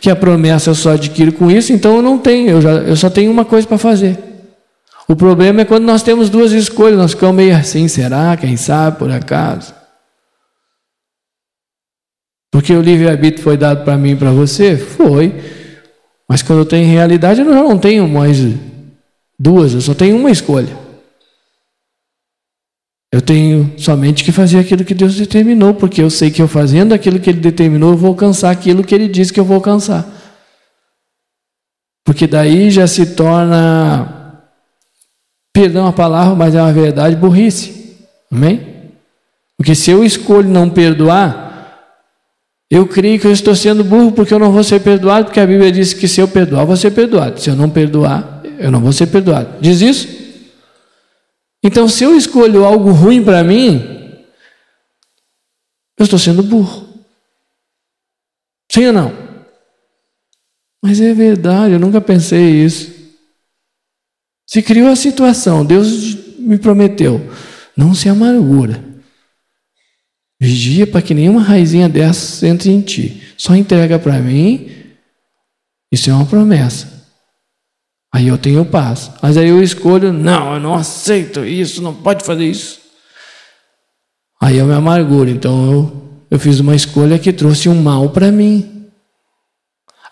que 0.00 0.10
a 0.10 0.16
promessa 0.16 0.68
eu 0.68 0.74
só 0.74 0.90
adquiro 0.92 1.32
com 1.32 1.50
isso, 1.50 1.72
então 1.72 1.96
eu 1.96 2.02
não 2.02 2.18
tenho, 2.18 2.50
eu, 2.50 2.60
já, 2.60 2.70
eu 2.72 2.96
só 2.96 3.08
tenho 3.08 3.30
uma 3.30 3.44
coisa 3.44 3.66
para 3.66 3.78
fazer. 3.78 4.18
O 5.08 5.16
problema 5.16 5.62
é 5.62 5.64
quando 5.64 5.84
nós 5.84 6.02
temos 6.02 6.28
duas 6.28 6.52
escolhas, 6.52 6.98
nós 6.98 7.12
ficamos 7.12 7.34
meio 7.34 7.56
assim, 7.56 7.88
será? 7.88 8.36
Quem 8.36 8.56
sabe, 8.56 8.98
por 8.98 9.10
acaso? 9.10 9.72
Porque 12.52 12.74
o 12.74 12.82
livre-arbítrio 12.82 13.42
foi 13.42 13.56
dado 13.56 13.82
para 13.82 13.96
mim 13.96 14.10
e 14.10 14.16
para 14.16 14.30
você? 14.30 14.76
Foi. 14.76 15.34
Mas 16.28 16.42
quando 16.42 16.58
eu 16.58 16.66
tenho 16.66 16.86
realidade, 16.86 17.40
eu 17.40 17.46
não 17.46 17.78
tenho 17.78 18.06
mais 18.06 18.36
duas, 19.38 19.72
eu 19.72 19.80
só 19.80 19.94
tenho 19.94 20.16
uma 20.16 20.30
escolha. 20.30 20.76
Eu 23.10 23.22
tenho 23.22 23.72
somente 23.78 24.22
que 24.22 24.30
fazer 24.30 24.58
aquilo 24.58 24.84
que 24.84 24.94
Deus 24.94 25.14
determinou, 25.16 25.72
porque 25.72 26.02
eu 26.02 26.10
sei 26.10 26.30
que 26.30 26.42
eu 26.42 26.48
fazendo 26.48 26.92
aquilo 26.92 27.18
que 27.18 27.30
Ele 27.30 27.40
determinou, 27.40 27.92
eu 27.92 27.96
vou 27.96 28.08
alcançar 28.08 28.50
aquilo 28.50 28.84
que 28.84 28.94
Ele 28.94 29.08
disse 29.08 29.32
que 29.32 29.40
eu 29.40 29.44
vou 29.44 29.56
alcançar. 29.56 30.06
Porque 32.04 32.26
daí 32.26 32.70
já 32.70 32.86
se 32.86 33.14
torna, 33.14 34.42
perdão 35.54 35.86
a 35.86 35.92
palavra, 35.92 36.34
mas 36.34 36.54
é 36.54 36.60
uma 36.60 36.72
verdade, 36.72 37.16
burrice. 37.16 37.96
Amém? 38.30 38.92
Porque 39.56 39.74
se 39.74 39.90
eu 39.90 40.04
escolho 40.04 40.48
não 40.48 40.68
perdoar, 40.68 41.51
eu 42.74 42.86
creio 42.86 43.20
que 43.20 43.26
eu 43.26 43.32
estou 43.32 43.54
sendo 43.54 43.84
burro 43.84 44.12
porque 44.12 44.32
eu 44.32 44.38
não 44.38 44.50
vou 44.50 44.64
ser 44.64 44.80
perdoado, 44.80 45.26
porque 45.26 45.38
a 45.38 45.46
Bíblia 45.46 45.70
diz 45.70 45.92
que 45.92 46.08
se 46.08 46.22
eu 46.22 46.26
perdoar, 46.26 46.64
vou 46.64 46.74
ser 46.74 46.90
perdoado. 46.90 47.38
Se 47.38 47.50
eu 47.50 47.54
não 47.54 47.68
perdoar, 47.68 48.40
eu 48.58 48.70
não 48.70 48.80
vou 48.80 48.94
ser 48.94 49.08
perdoado. 49.08 49.60
Diz 49.60 49.82
isso? 49.82 50.08
Então, 51.62 51.86
se 51.86 52.02
eu 52.02 52.16
escolho 52.16 52.64
algo 52.64 52.90
ruim 52.90 53.22
para 53.22 53.44
mim, 53.44 54.24
eu 55.98 56.04
estou 56.04 56.18
sendo 56.18 56.42
burro. 56.42 56.88
Sim 58.70 58.86
ou 58.86 58.92
não? 58.94 59.12
Mas 60.82 60.98
é 60.98 61.12
verdade, 61.12 61.74
eu 61.74 61.78
nunca 61.78 62.00
pensei 62.00 62.64
isso. 62.64 62.90
Se 64.46 64.62
criou 64.62 64.88
a 64.88 64.96
situação, 64.96 65.62
Deus 65.62 66.14
me 66.38 66.56
prometeu, 66.56 67.20
não 67.76 67.94
se 67.94 68.08
amargura. 68.08 68.91
Vigia 70.42 70.88
para 70.88 71.00
que 71.00 71.14
nenhuma 71.14 71.40
raizinha 71.40 71.88
dessas 71.88 72.42
entre 72.42 72.68
em 72.68 72.80
ti. 72.80 73.22
Só 73.36 73.54
entrega 73.54 73.96
para 73.96 74.18
mim. 74.18 74.72
Isso 75.92 76.10
é 76.10 76.12
uma 76.12 76.26
promessa. 76.26 77.06
Aí 78.12 78.26
eu 78.26 78.36
tenho 78.36 78.64
paz. 78.64 79.08
Mas 79.22 79.36
aí 79.36 79.48
eu 79.48 79.62
escolho, 79.62 80.12
não, 80.12 80.54
eu 80.54 80.58
não 80.58 80.74
aceito 80.74 81.44
isso, 81.44 81.80
não 81.80 81.94
pode 81.94 82.24
fazer 82.24 82.44
isso. 82.44 82.80
Aí 84.42 84.58
eu 84.58 84.66
me 84.66 84.74
amarguro. 84.74 85.30
Então 85.30 85.70
eu, 85.70 86.24
eu 86.28 86.40
fiz 86.40 86.58
uma 86.58 86.74
escolha 86.74 87.20
que 87.20 87.32
trouxe 87.32 87.68
um 87.68 87.80
mal 87.80 88.10
para 88.10 88.32
mim. 88.32 88.88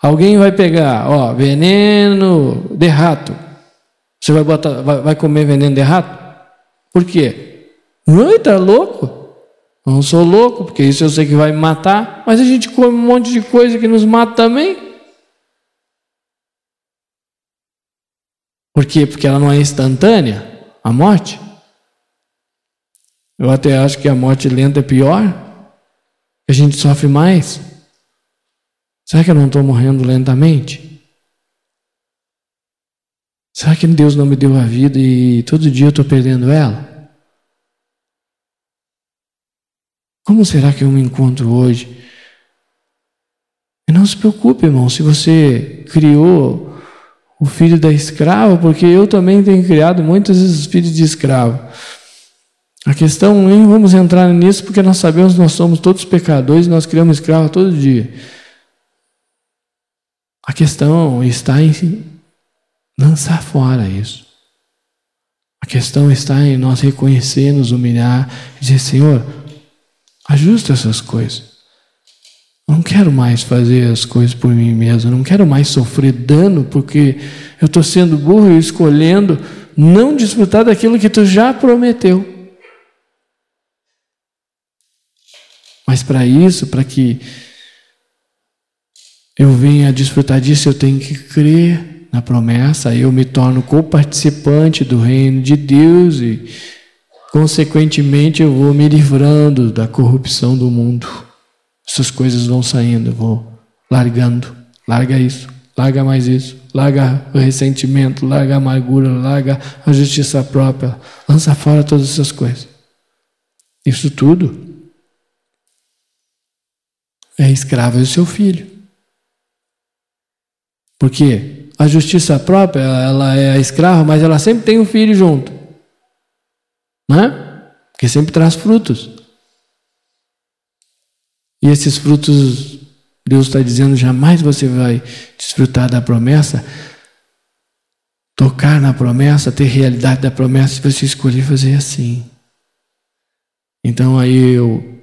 Alguém 0.01 0.37
vai 0.37 0.53
pegar, 0.53 1.09
ó, 1.09 1.33
veneno 1.33 2.69
de 2.71 2.87
rato. 2.87 3.35
Você 4.23 4.31
vai 4.31 4.45
botar, 4.45 4.81
vai, 4.81 5.01
vai 5.01 5.15
comer 5.15 5.43
veneno 5.43 5.75
de 5.75 5.81
rato? 5.81 6.17
Por 6.93 7.03
quê? 7.03 7.67
Ui, 8.07 8.39
tá 8.39 8.55
louco? 8.55 9.20
Eu 9.85 9.93
não 9.93 10.01
sou 10.01 10.23
louco, 10.23 10.65
porque 10.65 10.83
isso 10.83 11.03
eu 11.03 11.09
sei 11.09 11.25
que 11.25 11.33
vai 11.33 11.51
me 11.51 11.57
matar, 11.57 12.23
mas 12.25 12.39
a 12.39 12.43
gente 12.43 12.69
come 12.69 12.95
um 12.95 13.05
monte 13.05 13.31
de 13.31 13.41
coisa 13.41 13.79
que 13.79 13.87
nos 13.87 14.05
mata 14.05 14.35
também. 14.35 14.91
Por 18.73 18.85
quê? 18.85 19.05
Porque 19.05 19.27
ela 19.27 19.39
não 19.39 19.51
é 19.51 19.57
instantânea, 19.57 20.69
a 20.83 20.93
morte. 20.93 21.39
Eu 23.39 23.49
até 23.49 23.77
acho 23.77 23.99
que 23.99 24.07
a 24.07 24.13
morte 24.13 24.47
lenta 24.47 24.81
é 24.81 24.83
pior, 24.83 25.23
a 26.47 26.53
gente 26.53 26.77
sofre 26.77 27.07
mais. 27.07 27.59
Será 29.03 29.23
que 29.23 29.31
eu 29.31 29.35
não 29.35 29.47
estou 29.47 29.63
morrendo 29.63 30.03
lentamente? 30.03 30.91
Será 33.53 33.75
que 33.75 33.87
Deus 33.87 34.15
não 34.15 34.25
me 34.25 34.35
deu 34.35 34.55
a 34.55 34.63
vida 34.63 34.97
e 34.97 35.43
todo 35.43 35.69
dia 35.69 35.87
eu 35.87 35.89
estou 35.89 36.05
perdendo 36.05 36.51
ela? 36.51 36.90
Como 40.23 40.45
será 40.45 40.71
que 40.71 40.83
eu 40.83 40.91
me 40.91 41.01
encontro 41.01 41.51
hoje? 41.51 41.97
E 43.89 43.91
não 43.91 44.05
se 44.05 44.15
preocupe, 44.15 44.65
irmão, 44.65 44.89
se 44.89 45.01
você 45.01 45.83
criou 45.91 46.71
o 47.39 47.45
filho 47.45 47.79
da 47.79 47.91
escrava, 47.91 48.55
porque 48.57 48.85
eu 48.85 49.07
também 49.07 49.43
tenho 49.43 49.65
criado 49.65 50.03
muitos 50.03 50.65
filhos 50.67 50.93
de 50.93 51.03
escravo. 51.03 51.59
A 52.85 52.93
questão, 52.93 53.47
nem 53.47 53.65
vamos 53.67 53.93
entrar 53.93 54.31
nisso, 54.31 54.63
porque 54.63 54.81
nós 54.81 54.97
sabemos 54.97 55.33
que 55.33 55.39
nós 55.39 55.51
somos 55.51 55.79
todos 55.79 56.05
pecadores 56.05 56.67
e 56.67 56.69
nós 56.69 56.85
criamos 56.85 57.17
escravo 57.17 57.49
todo 57.49 57.75
dia. 57.75 58.13
A 60.45 60.53
questão 60.53 61.23
está 61.23 61.61
em 61.61 62.03
lançar 62.97 63.41
fora 63.41 63.87
isso. 63.87 64.25
A 65.63 65.67
questão 65.67 66.11
está 66.11 66.41
em 66.41 66.57
nós 66.57 66.81
reconhecer, 66.81 67.51
nos 67.51 67.71
humilhar 67.71 68.29
dizer: 68.59 68.79
Senhor, 68.79 69.23
Ajusta 70.31 70.71
essas 70.71 71.01
coisas. 71.01 71.43
Não 72.65 72.81
quero 72.81 73.11
mais 73.11 73.43
fazer 73.43 73.91
as 73.91 74.05
coisas 74.05 74.33
por 74.33 74.49
mim 74.49 74.73
mesmo, 74.73 75.11
não 75.11 75.23
quero 75.23 75.45
mais 75.45 75.67
sofrer 75.67 76.13
dano 76.13 76.63
porque 76.63 77.17
eu 77.61 77.65
estou 77.65 77.83
sendo 77.83 78.17
burro 78.17 78.49
e 78.49 78.57
escolhendo 78.57 79.37
não 79.75 80.15
desfrutar 80.15 80.63
daquilo 80.63 80.97
que 80.97 81.09
tu 81.09 81.25
já 81.25 81.53
prometeu. 81.53 82.25
Mas 85.85 86.01
para 86.01 86.25
isso, 86.25 86.67
para 86.67 86.85
que 86.85 87.19
eu 89.37 89.51
venha 89.51 89.91
desfrutar 89.91 90.39
disso, 90.39 90.69
eu 90.69 90.73
tenho 90.73 90.97
que 90.97 91.13
crer 91.13 92.07
na 92.09 92.21
promessa, 92.21 92.95
eu 92.95 93.11
me 93.11 93.25
torno 93.25 93.61
co-participante 93.61 94.85
do 94.85 95.01
reino 95.01 95.41
de 95.41 95.57
Deus 95.57 96.21
e 96.21 96.39
Consequentemente, 97.31 98.43
eu 98.43 98.53
vou 98.53 98.73
me 98.73 98.89
livrando 98.89 99.71
da 99.71 99.87
corrupção 99.87 100.57
do 100.57 100.69
mundo. 100.69 101.07
Essas 101.87 102.11
coisas 102.11 102.45
vão 102.45 102.61
saindo, 102.61 103.09
eu 103.09 103.13
vou 103.13 103.57
largando. 103.89 104.53
Larga 104.85 105.17
isso, 105.17 105.47
larga 105.77 106.03
mais 106.03 106.27
isso, 106.27 106.57
larga 106.73 107.25
o 107.33 107.37
ressentimento, 107.37 108.25
larga 108.25 108.55
a 108.55 108.57
amargura, 108.57 109.09
larga 109.09 109.61
a 109.85 109.93
justiça 109.93 110.43
própria, 110.43 110.99
lança 111.27 111.55
fora 111.55 111.85
todas 111.85 112.09
essas 112.09 112.33
coisas. 112.33 112.67
Isso 113.85 114.11
tudo 114.11 114.69
é 117.39 117.49
escravo 117.49 117.97
do 117.97 118.05
seu 118.05 118.25
filho. 118.25 118.69
Porque 120.99 121.69
a 121.79 121.87
justiça 121.87 122.37
própria, 122.37 122.81
ela 122.81 123.35
é 123.35 123.51
a 123.51 123.57
escrava, 123.57 124.03
mas 124.03 124.21
ela 124.21 124.37
sempre 124.37 124.63
tem 124.63 124.79
um 124.79 124.85
filho 124.85 125.15
junto. 125.15 125.60
Não 127.09 127.23
é? 127.23 127.51
Porque 127.91 128.07
sempre 128.07 128.31
traz 128.31 128.55
frutos. 128.55 129.09
E 131.63 131.67
esses 131.67 131.97
frutos, 131.97 132.79
Deus 133.27 133.47
está 133.47 133.61
dizendo, 133.61 133.95
jamais 133.95 134.41
você 134.41 134.67
vai 134.67 135.03
desfrutar 135.37 135.89
da 135.89 136.01
promessa, 136.01 136.65
tocar 138.35 138.81
na 138.81 138.93
promessa, 138.93 139.51
ter 139.51 139.65
realidade 139.65 140.21
da 140.21 140.31
promessa, 140.31 140.75
se 140.75 140.81
você 140.81 141.05
escolher 141.05 141.43
fazer 141.43 141.75
assim. 141.75 142.25
Então 143.85 144.17
aí 144.17 144.53
eu 144.55 144.99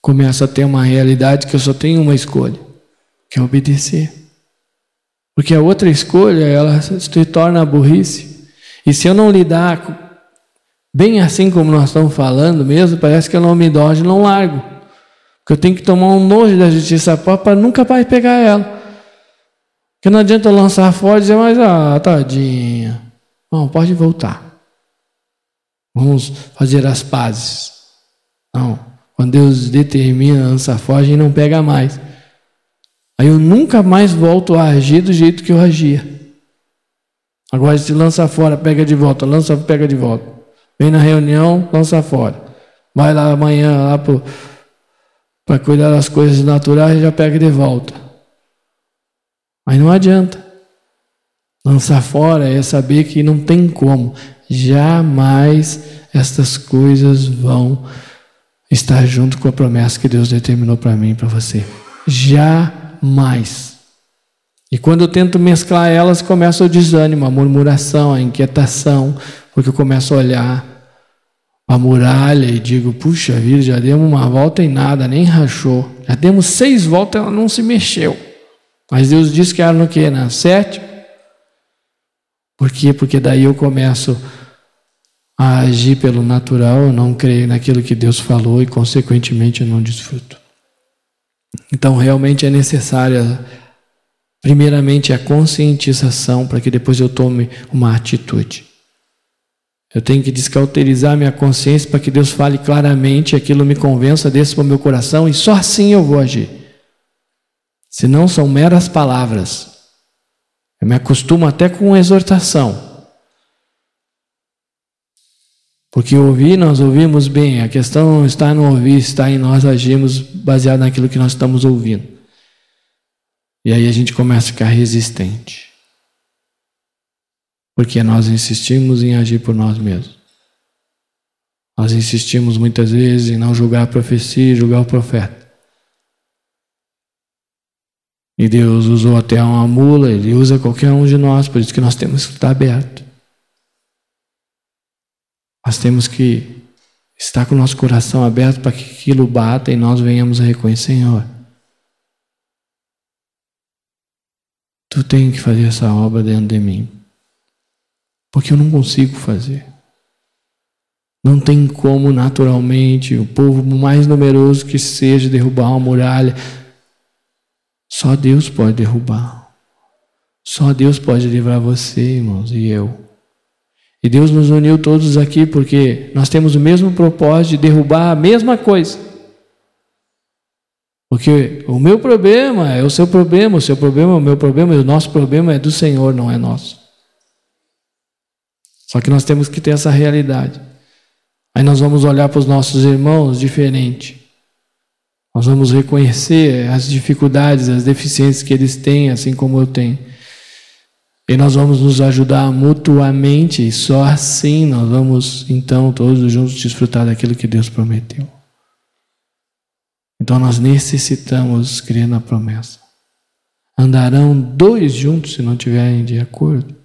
começo 0.00 0.44
a 0.44 0.48
ter 0.48 0.64
uma 0.64 0.84
realidade 0.84 1.46
que 1.46 1.54
eu 1.54 1.60
só 1.60 1.74
tenho 1.74 2.00
uma 2.00 2.14
escolha, 2.14 2.58
que 3.28 3.38
é 3.38 3.42
obedecer. 3.42 4.12
Porque 5.34 5.54
a 5.54 5.60
outra 5.60 5.88
escolha, 5.88 6.44
ela 6.44 6.80
se 6.80 7.24
torna 7.24 7.64
burrice. 7.64 8.48
E 8.84 8.92
se 8.92 9.08
eu 9.08 9.14
não 9.14 9.30
lidar 9.30 10.09
bem 10.94 11.20
assim 11.20 11.50
como 11.50 11.70
nós 11.70 11.90
estamos 11.90 12.14
falando 12.14 12.64
mesmo, 12.64 12.98
parece 12.98 13.28
que 13.28 13.36
eu 13.36 13.40
não 13.40 13.54
me 13.54 13.70
dojo, 13.70 14.04
não 14.04 14.22
largo. 14.22 14.62
Porque 15.38 15.52
eu 15.52 15.56
tenho 15.56 15.74
que 15.74 15.82
tomar 15.82 16.08
um 16.08 16.26
nojo 16.26 16.58
da 16.58 16.70
justiça 16.70 17.16
própria 17.16 17.54
para 17.54 17.60
nunca 17.60 17.84
mais 17.84 18.06
pegar 18.06 18.38
ela. 18.38 18.80
Porque 19.96 20.10
não 20.10 20.20
adianta 20.20 20.48
eu 20.48 20.54
lançar 20.54 20.92
fora 20.92 21.18
e 21.18 21.20
dizer, 21.20 21.36
mas 21.36 21.58
ah, 21.58 21.98
tadinha. 22.00 23.02
Não, 23.52 23.68
pode 23.68 23.92
voltar. 23.92 24.60
Vamos 25.94 26.28
fazer 26.54 26.86
as 26.86 27.02
pazes. 27.02 27.72
Não. 28.54 28.78
Quando 29.14 29.32
Deus 29.32 29.68
determina 29.68 30.48
lançar 30.48 30.78
fora, 30.78 31.00
a 31.00 31.04
gente 31.04 31.18
não 31.18 31.32
pega 31.32 31.60
mais. 31.60 32.00
Aí 33.20 33.26
eu 33.26 33.38
nunca 33.38 33.82
mais 33.82 34.12
volto 34.12 34.54
a 34.54 34.64
agir 34.64 35.02
do 35.02 35.12
jeito 35.12 35.42
que 35.42 35.52
eu 35.52 35.60
agia. 35.60 36.02
Agora 37.52 37.76
se 37.76 37.92
lança 37.92 38.26
fora, 38.26 38.56
pega 38.56 38.82
de 38.82 38.94
volta, 38.94 39.26
lança, 39.26 39.54
pega 39.56 39.86
de 39.86 39.96
volta. 39.96 40.39
Vem 40.80 40.90
na 40.90 40.98
reunião, 40.98 41.68
lança 41.72 42.02
fora. 42.02 42.42
Vai 42.94 43.12
lá 43.12 43.30
amanhã 43.30 43.76
lá 43.76 43.98
para 45.46 45.58
cuidar 45.58 45.90
das 45.90 46.08
coisas 46.08 46.42
naturais 46.42 46.98
e 46.98 47.02
já 47.02 47.12
pega 47.12 47.38
de 47.38 47.50
volta. 47.50 47.92
Mas 49.66 49.78
não 49.78 49.90
adianta. 49.90 50.44
Lançar 51.64 52.02
fora 52.02 52.48
é 52.48 52.62
saber 52.62 53.04
que 53.04 53.22
não 53.22 53.38
tem 53.38 53.68
como. 53.68 54.14
Jamais 54.48 55.80
estas 56.14 56.56
coisas 56.56 57.26
vão 57.26 57.84
estar 58.70 59.04
junto 59.04 59.36
com 59.38 59.48
a 59.48 59.52
promessa 59.52 60.00
que 60.00 60.08
Deus 60.08 60.28
determinou 60.28 60.76
para 60.76 60.96
mim 60.96 61.10
e 61.10 61.14
para 61.14 61.28
você. 61.28 61.64
Jamais 62.06 62.80
mais. 63.02 63.78
E 64.70 64.78
quando 64.78 65.02
eu 65.02 65.08
tento 65.08 65.38
mesclar 65.38 65.90
elas, 65.90 66.22
começa 66.22 66.64
o 66.64 66.68
desânimo, 66.68 67.26
a 67.26 67.30
murmuração, 67.30 68.12
a 68.12 68.20
inquietação, 68.20 69.16
porque 69.54 69.68
eu 69.68 69.72
começo 69.72 70.14
a 70.14 70.18
olhar 70.18 70.64
a 71.68 71.78
muralha 71.78 72.46
e 72.46 72.58
digo: 72.58 72.92
puxa 72.92 73.34
vida, 73.34 73.62
já 73.62 73.78
demos 73.78 74.08
uma 74.08 74.28
volta 74.28 74.62
e 74.62 74.68
nada, 74.68 75.06
nem 75.06 75.24
rachou. 75.24 75.88
Já 76.08 76.14
demos 76.14 76.46
seis 76.46 76.84
voltas, 76.84 77.22
ela 77.22 77.30
não 77.30 77.48
se 77.48 77.62
mexeu. 77.62 78.16
Mas 78.90 79.10
Deus 79.10 79.32
disse 79.32 79.54
que 79.54 79.62
era 79.62 79.72
no 79.72 79.86
que? 79.86 80.10
Na 80.10 80.28
sete? 80.30 80.80
Por 82.58 82.70
quê? 82.70 82.92
Porque 82.92 83.20
daí 83.20 83.44
eu 83.44 83.54
começo 83.54 84.20
a 85.38 85.60
agir 85.60 85.96
pelo 85.96 86.22
natural, 86.22 86.78
eu 86.82 86.92
não 86.92 87.14
creio 87.14 87.46
naquilo 87.46 87.82
que 87.82 87.94
Deus 87.94 88.18
falou 88.18 88.60
e, 88.60 88.66
consequentemente, 88.66 89.62
eu 89.62 89.66
não 89.66 89.80
desfruto. 89.80 90.36
Então, 91.72 91.96
realmente 91.96 92.44
é 92.44 92.50
necessária, 92.50 93.40
primeiramente, 94.42 95.12
a 95.12 95.18
conscientização 95.18 96.46
para 96.46 96.60
que 96.60 96.70
depois 96.70 97.00
eu 97.00 97.08
tome 97.08 97.48
uma 97.72 97.96
atitude. 97.96 98.69
Eu 99.92 100.00
tenho 100.00 100.22
que 100.22 100.30
descauterizar 100.30 101.16
minha 101.16 101.32
consciência 101.32 101.90
para 101.90 101.98
que 101.98 102.10
Deus 102.10 102.30
fale 102.30 102.58
claramente, 102.58 103.34
aquilo 103.34 103.64
me 103.64 103.74
convença, 103.74 104.30
desça 104.30 104.54
para 104.54 104.62
o 104.62 104.66
meu 104.66 104.78
coração 104.78 105.28
e 105.28 105.34
só 105.34 105.52
assim 105.52 105.92
eu 105.92 106.04
vou 106.04 106.18
agir. 106.18 106.48
Senão 107.88 108.28
são 108.28 108.48
meras 108.48 108.88
palavras. 108.88 109.80
Eu 110.80 110.86
me 110.86 110.94
acostumo 110.94 111.46
até 111.46 111.68
com 111.68 111.96
exortação. 111.96 112.88
Porque 115.90 116.16
ouvir, 116.16 116.56
nós 116.56 116.78
ouvimos 116.78 117.26
bem, 117.26 117.60
a 117.60 117.68
questão 117.68 118.20
não 118.20 118.26
está 118.26 118.54
no 118.54 118.70
ouvir, 118.70 118.96
está 118.96 119.28
em 119.28 119.38
nós 119.38 119.64
agirmos 119.64 120.20
baseado 120.20 120.80
naquilo 120.80 121.08
que 121.08 121.18
nós 121.18 121.32
estamos 121.32 121.64
ouvindo. 121.64 122.06
E 123.64 123.72
aí 123.72 123.88
a 123.88 123.92
gente 123.92 124.14
começa 124.14 124.46
a 124.46 124.52
ficar 124.52 124.66
resistente. 124.66 125.69
Porque 127.80 128.02
nós 128.02 128.28
insistimos 128.28 129.02
em 129.02 129.16
agir 129.16 129.38
por 129.38 129.54
nós 129.54 129.78
mesmos. 129.78 130.14
Nós 131.78 131.92
insistimos 131.92 132.58
muitas 132.58 132.90
vezes 132.90 133.30
em 133.30 133.38
não 133.38 133.54
julgar 133.54 133.84
a 133.84 133.86
profecia, 133.86 134.54
julgar 134.54 134.82
o 134.82 134.84
profeta. 134.84 135.50
E 138.38 138.50
Deus 138.50 138.84
usou 138.84 139.16
até 139.16 139.42
uma 139.42 139.66
mula, 139.66 140.10
Ele 140.10 140.34
usa 140.34 140.58
qualquer 140.58 140.92
um 140.92 141.06
de 141.06 141.16
nós, 141.16 141.48
por 141.48 141.58
isso 141.58 141.72
que 141.72 141.80
nós 141.80 141.94
temos 141.94 142.26
que 142.26 142.34
estar 142.34 142.50
aberto. 142.50 143.02
Nós 145.64 145.78
temos 145.78 146.06
que 146.06 146.62
estar 147.18 147.46
com 147.46 147.54
o 147.54 147.58
nosso 147.58 147.78
coração 147.78 148.22
aberto 148.22 148.60
para 148.60 148.72
que 148.72 148.84
aquilo 148.84 149.26
bata 149.26 149.72
e 149.72 149.76
nós 149.76 150.00
venhamos 150.00 150.38
a 150.38 150.44
reconhecer, 150.44 150.96
Senhor. 150.96 151.24
Tu 154.90 155.02
tem 155.02 155.32
que 155.32 155.40
fazer 155.40 155.64
essa 155.64 155.90
obra 155.90 156.22
dentro 156.22 156.48
de 156.48 156.58
mim. 156.58 156.99
Porque 158.32 158.52
eu 158.52 158.56
não 158.56 158.70
consigo 158.70 159.16
fazer. 159.16 159.66
Não 161.22 161.38
tem 161.38 161.66
como 161.66 162.12
naturalmente 162.12 163.14
o 163.16 163.26
povo 163.26 163.62
mais 163.62 164.06
numeroso 164.06 164.64
que 164.64 164.78
seja 164.78 165.28
derrubar 165.28 165.68
uma 165.70 165.80
muralha. 165.80 166.34
Só 167.90 168.16
Deus 168.16 168.48
pode 168.48 168.72
derrubar. 168.74 169.54
Só 170.42 170.72
Deus 170.72 170.98
pode 170.98 171.28
livrar 171.28 171.60
você, 171.60 172.16
irmãos, 172.16 172.50
e 172.52 172.68
eu. 172.68 172.98
E 174.02 174.08
Deus 174.08 174.30
nos 174.30 174.48
uniu 174.48 174.78
todos 174.78 175.18
aqui 175.18 175.44
porque 175.44 176.10
nós 176.14 176.30
temos 176.30 176.54
o 176.54 176.60
mesmo 176.60 176.92
propósito 176.92 177.50
de 177.50 177.68
derrubar 177.68 178.12
a 178.12 178.16
mesma 178.16 178.56
coisa. 178.56 178.98
Porque 181.10 181.64
o 181.66 181.78
meu 181.78 181.98
problema 181.98 182.72
é 182.72 182.82
o 182.82 182.88
seu 182.88 183.06
problema, 183.06 183.58
o 183.58 183.60
seu 183.60 183.76
problema 183.76 184.12
é 184.12 184.16
o 184.16 184.20
meu 184.20 184.36
problema, 184.36 184.74
e 184.74 184.78
o 184.78 184.84
nosso 184.84 185.10
problema 185.10 185.52
é 185.52 185.58
do 185.58 185.70
Senhor, 185.70 186.14
não 186.14 186.30
é 186.30 186.38
nosso. 186.38 186.79
Só 188.90 189.00
que 189.00 189.08
nós 189.08 189.22
temos 189.22 189.48
que 189.48 189.60
ter 189.60 189.70
essa 189.70 189.88
realidade. 189.88 190.60
Aí 191.54 191.62
nós 191.62 191.78
vamos 191.78 192.02
olhar 192.02 192.28
para 192.28 192.40
os 192.40 192.46
nossos 192.46 192.84
irmãos 192.84 193.38
diferente. 193.38 194.20
Nós 195.32 195.46
vamos 195.46 195.70
reconhecer 195.70 196.68
as 196.68 196.88
dificuldades, 196.88 197.68
as 197.68 197.84
deficiências 197.84 198.42
que 198.42 198.52
eles 198.52 198.74
têm, 198.74 199.10
assim 199.10 199.32
como 199.32 199.60
eu 199.60 199.66
tenho. 199.66 199.96
E 201.28 201.36
nós 201.36 201.54
vamos 201.54 201.80
nos 201.80 202.00
ajudar 202.00 202.50
mutuamente, 202.50 203.64
e 203.64 203.70
só 203.70 204.02
assim 204.02 204.66
nós 204.66 204.88
vamos, 204.88 205.48
então, 205.48 205.92
todos 205.92 206.32
juntos 206.32 206.54
desfrutar 206.54 207.06
daquilo 207.06 207.36
que 207.36 207.46
Deus 207.46 207.68
prometeu. 207.68 208.26
Então 210.20 210.40
nós 210.40 210.58
necessitamos 210.58 211.80
crer 211.80 212.08
na 212.08 212.18
promessa. 212.20 212.80
Andarão 213.78 214.38
dois 214.38 214.92
juntos 214.92 215.34
se 215.34 215.42
não 215.42 215.56
tiverem 215.56 216.04
de 216.04 216.18
acordo. 216.18 216.79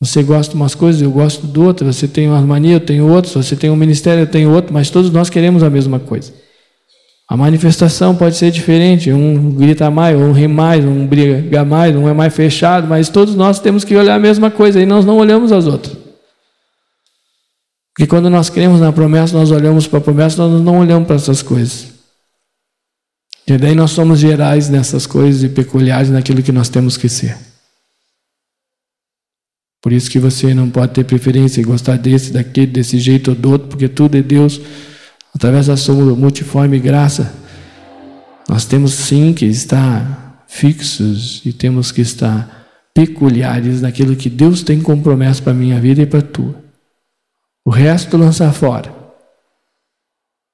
Você 0.00 0.22
gosta 0.22 0.50
de 0.50 0.56
umas 0.56 0.74
coisas, 0.74 1.00
eu 1.00 1.10
gosto 1.10 1.46
de 1.46 1.58
outras. 1.58 1.96
Você 1.96 2.06
tem 2.06 2.28
uma 2.28 2.40
mania, 2.42 2.74
eu 2.74 2.80
tenho 2.80 3.08
outras. 3.10 3.34
Você 3.34 3.56
tem 3.56 3.70
um 3.70 3.76
ministério, 3.76 4.22
eu 4.22 4.26
tenho 4.26 4.52
outro. 4.52 4.72
Mas 4.72 4.90
todos 4.90 5.10
nós 5.10 5.30
queremos 5.30 5.62
a 5.62 5.70
mesma 5.70 5.98
coisa. 5.98 6.32
A 7.28 7.36
manifestação 7.36 8.14
pode 8.14 8.36
ser 8.36 8.52
diferente, 8.52 9.12
um 9.12 9.50
grita 9.50 9.90
mais, 9.90 10.16
um 10.16 10.30
ri 10.30 10.46
mais, 10.46 10.84
um 10.84 11.04
briga 11.04 11.64
mais, 11.64 11.94
um 11.96 12.08
é 12.08 12.12
mais 12.12 12.32
fechado, 12.32 12.86
mas 12.86 13.08
todos 13.08 13.34
nós 13.34 13.58
temos 13.58 13.82
que 13.82 13.96
olhar 13.96 14.14
a 14.14 14.18
mesma 14.18 14.48
coisa 14.48 14.80
e 14.80 14.86
nós 14.86 15.04
não 15.04 15.16
olhamos 15.16 15.50
as 15.50 15.66
outras. 15.66 15.96
Porque 17.92 18.06
quando 18.06 18.30
nós 18.30 18.48
cremos 18.48 18.78
na 18.78 18.92
promessa, 18.92 19.36
nós 19.36 19.50
olhamos 19.50 19.88
para 19.88 19.98
a 19.98 20.02
promessa, 20.02 20.46
nós 20.46 20.62
não 20.62 20.78
olhamos 20.78 21.06
para 21.06 21.16
essas 21.16 21.42
coisas. 21.42 21.88
E 23.44 23.58
daí 23.58 23.74
nós 23.74 23.90
somos 23.90 24.20
gerais 24.20 24.68
nessas 24.68 25.04
coisas 25.04 25.42
e 25.42 25.48
peculiares 25.48 26.10
naquilo 26.10 26.42
que 26.42 26.52
nós 26.52 26.68
temos 26.68 26.96
que 26.96 27.08
ser. 27.08 27.36
Por 29.86 29.92
isso 29.92 30.10
que 30.10 30.18
você 30.18 30.52
não 30.52 30.68
pode 30.68 30.94
ter 30.94 31.04
preferência 31.04 31.60
e 31.60 31.64
gostar 31.64 31.96
desse, 31.96 32.32
daquele, 32.32 32.66
desse 32.66 32.98
jeito 32.98 33.30
ou 33.30 33.36
do 33.36 33.52
outro, 33.52 33.68
porque 33.68 33.88
tudo 33.88 34.16
é 34.16 34.20
Deus, 34.20 34.60
através 35.32 35.68
da 35.68 35.76
sua 35.76 35.94
multiforme 35.94 36.76
graça. 36.80 37.32
Nós 38.48 38.64
temos 38.64 38.94
sim 38.94 39.32
que 39.32 39.44
estar 39.46 40.44
fixos 40.48 41.40
e 41.46 41.52
temos 41.52 41.92
que 41.92 42.00
estar 42.00 42.66
peculiares 42.92 43.80
naquilo 43.80 44.16
que 44.16 44.28
Deus 44.28 44.64
tem 44.64 44.80
como 44.80 45.04
promessa 45.04 45.40
para 45.40 45.52
a 45.52 45.54
minha 45.54 45.78
vida 45.78 46.02
e 46.02 46.06
para 46.06 46.18
a 46.18 46.22
tua. 46.22 46.56
O 47.64 47.70
resto 47.70 48.16
lançar 48.16 48.52
fora. 48.52 48.92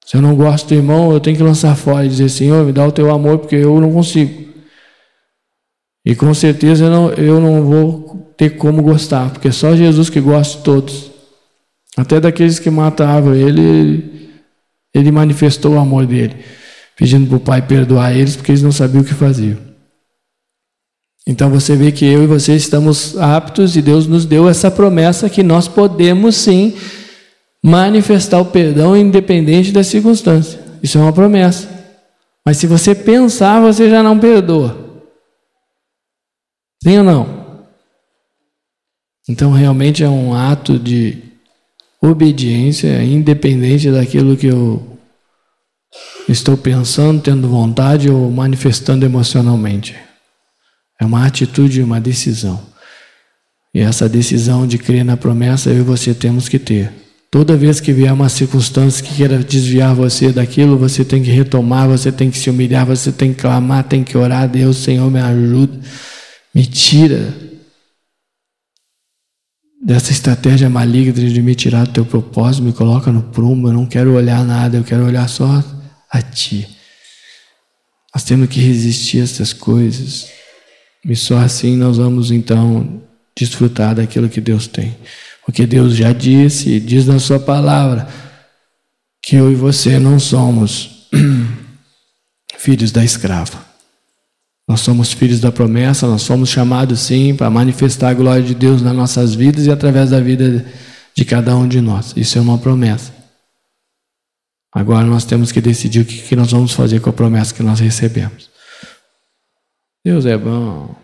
Se 0.05 0.14
eu 0.14 0.21
não 0.21 0.37
gosto 0.37 0.68
do 0.68 0.75
irmão, 0.75 1.11
eu 1.11 1.21
tenho 1.21 1.38
que 1.38 1.42
lançar 1.42 1.75
fora 1.75 2.05
e 2.05 2.09
dizer: 2.11 2.29
Senhor, 2.29 2.66
me 2.66 2.73
dá 2.73 2.87
o 2.87 2.92
teu 2.92 3.11
amor, 3.11 3.38
porque 3.38 3.57
eu 3.57 3.81
não 3.81 3.95
consigo. 3.95 4.41
E 6.05 6.15
com 6.15 6.33
certeza 6.35 6.85
eu 6.87 6.91
não, 6.91 7.11
eu 7.12 7.41
não 7.41 7.62
vou 7.62 8.35
ter 8.37 8.51
como 8.51 8.83
gostar, 8.83 9.31
porque 9.31 9.49
é 9.49 9.53
só 9.53 9.77
Jesus 9.77 10.11
que 10.11 10.21
gosta 10.21 10.59
de 10.59 10.65
todos. 10.65 11.11
Até 11.97 12.19
daqueles 12.19 12.59
que 12.59 12.71
matavam 12.71 13.35
ele, 13.35 14.31
ele 14.95 15.12
manifestou 15.12 15.75
o 15.75 15.79
amor 15.79 16.07
dele, 16.07 16.37
pedindo 16.97 17.27
para 17.29 17.37
o 17.37 17.41
Pai 17.41 17.62
perdoar 17.62 18.17
eles, 18.17 18.35
porque 18.35 18.51
eles 18.51 18.62
não 18.62 18.73
sabiam 18.73 19.03
o 19.03 19.05
que 19.05 19.15
faziam. 19.15 19.59
Então 21.27 21.51
você 21.51 21.77
vê 21.77 21.93
que 21.93 22.05
eu 22.05 22.25
e 22.25 22.27
você 22.27 22.57
estamos 22.57 23.17
aptos 23.17 23.77
e 23.77 23.83
Deus 23.83 24.09
nos 24.09 24.25
deu 24.25 24.49
essa 24.49 24.71
promessa 24.71 25.31
que 25.31 25.43
nós 25.43 25.69
podemos 25.69 26.35
sim 26.35 26.75
manifestar 27.62 28.41
o 28.41 28.47
perdão 28.47 28.97
independente 28.97 29.71
da 29.71 29.85
circunstância. 29.85 30.59
Isso 30.83 30.99
é 30.99 31.01
uma 31.01 31.12
promessa. 31.12 31.69
Mas 32.45 32.57
se 32.57 32.67
você 32.67 32.93
pensar, 32.93 33.61
você 33.61 33.88
já 33.88 34.03
não 34.03 34.19
perdoa. 34.19 34.82
Sim 36.83 36.99
ou 36.99 37.05
não? 37.05 37.42
Então 39.29 39.53
realmente 39.53 40.03
é 40.03 40.09
um 40.09 40.35
ato 40.35 40.81
de 40.81 41.16
obediência, 42.03 43.05
independente 43.05 43.88
daquilo 43.88 44.37
que 44.37 44.49
eu 44.49 44.99
estou 46.29 46.57
pensando, 46.57 47.23
tendo 47.23 47.49
vontade 47.49 48.11
ou 48.11 48.29
manifestando 48.33 49.07
emocionalmente. 49.07 49.95
É 51.01 51.05
uma 51.05 51.25
atitude, 51.25 51.83
uma 51.83 52.01
decisão. 52.01 52.61
E 53.73 53.79
essa 53.79 54.09
decisão 54.09 54.66
de 54.66 54.77
crer 54.77 55.05
na 55.05 55.16
promessa 55.16 55.71
eu 55.71 55.79
e 55.79 55.83
você 55.83 56.12
temos 56.12 56.49
que 56.49 56.59
ter. 56.59 56.92
Toda 57.31 57.57
vez 57.57 57.79
que 57.79 57.92
vier 57.92 58.12
uma 58.12 58.29
circunstância 58.29 59.05
que 59.05 59.14
queira 59.14 59.38
desviar 59.38 59.95
você 59.95 60.33
daquilo, 60.33 60.77
você 60.77 61.05
tem 61.05 61.23
que 61.23 61.31
retomar, 61.31 61.88
você 61.88 62.11
tem 62.11 62.29
que 62.29 62.38
se 62.38 62.51
humilhar, 62.51 62.85
você 62.85 63.12
tem 63.12 63.33
que 63.33 63.40
clamar, 63.40 63.85
tem 63.85 64.03
que 64.03 64.18
orar, 64.18 64.49
Deus, 64.49 64.79
Senhor, 64.79 65.09
me 65.11 65.21
ajuda. 65.21 65.79
Me 66.55 66.67
tira 66.67 67.35
dessa 69.83 70.12
estratégia 70.12 70.71
maligna 70.71 71.12
de 71.12 71.43
me 71.43 71.55
tirar 71.55 71.87
do 71.87 71.93
teu 71.93 72.05
propósito, 72.07 72.62
me 72.62 72.73
coloca 72.73 73.11
no 73.11 73.23
prumo. 73.23 73.69
Eu 73.69 73.73
não 73.73 73.87
quero 73.87 74.15
olhar 74.15 74.45
nada, 74.45 74.77
eu 74.77 74.85
quero 74.85 75.05
olhar 75.05 75.29
só 75.29 75.62
a 76.11 76.23
ti. 76.23 76.69
Nós 78.15 78.23
temos 78.25 78.49
que 78.49 78.61
resistir 78.61 79.21
a 79.21 79.25
essas 79.25 79.53
coisas. 79.53 80.29
E 81.05 81.17
só 81.17 81.38
assim 81.38 81.77
nós 81.77 81.97
vamos 81.97 82.31
então 82.31 83.03
desfrutar 83.37 83.95
daquilo 83.95 84.29
que 84.29 84.41
Deus 84.41 84.67
tem. 84.67 84.97
Porque 85.45 85.67
Deus 85.67 85.97
já 85.97 86.12
disse, 86.12 86.79
diz 86.79 87.07
na 87.07 87.19
Sua 87.19 87.41
palavra, 87.41 88.07
que 89.21 89.37
eu 89.37 89.51
e 89.51 89.55
você 89.55 89.99
não 89.99 90.21
somos 90.21 91.09
filhos 92.59 92.93
da 92.93 93.05
escrava. 93.05 93.71
Nós 94.68 94.81
somos 94.81 95.12
filhos 95.12 95.40
da 95.40 95.51
promessa, 95.51 96.07
nós 96.07 96.22
somos 96.22 96.48
chamados 96.48 97.01
sim 97.01 97.35
para 97.35 97.51
manifestar 97.51 98.11
a 98.11 98.14
glória 98.14 98.42
de 98.42 98.55
Deus 98.55 98.81
nas 98.81 98.94
nossas 98.94 99.35
vidas 99.35 99.66
e 99.66 99.70
através 99.70 100.11
da 100.11 100.20
vida 100.20 100.64
de 101.14 101.25
cada 101.25 101.57
um 101.57 101.66
de 101.66 101.81
nós. 101.81 102.14
Isso 102.16 102.38
é 102.38 102.40
uma 102.40 102.59
promessa. 102.59 103.12
Agora 104.72 105.05
nós 105.05 105.25
temos 105.25 105.53
que 105.53 105.61
decidir 105.61 106.01
o 106.01 106.05
que 106.05 106.35
nós 106.35 106.51
vamos 106.51 106.72
fazer 106.72 107.01
com 107.01 107.11
a 107.11 107.12
promessa 107.12 107.53
que 107.53 107.62
nós 107.62 107.81
recebemos. 107.81 108.51
Deus 110.05 110.25
é 110.25 110.37
bom. 110.37 111.02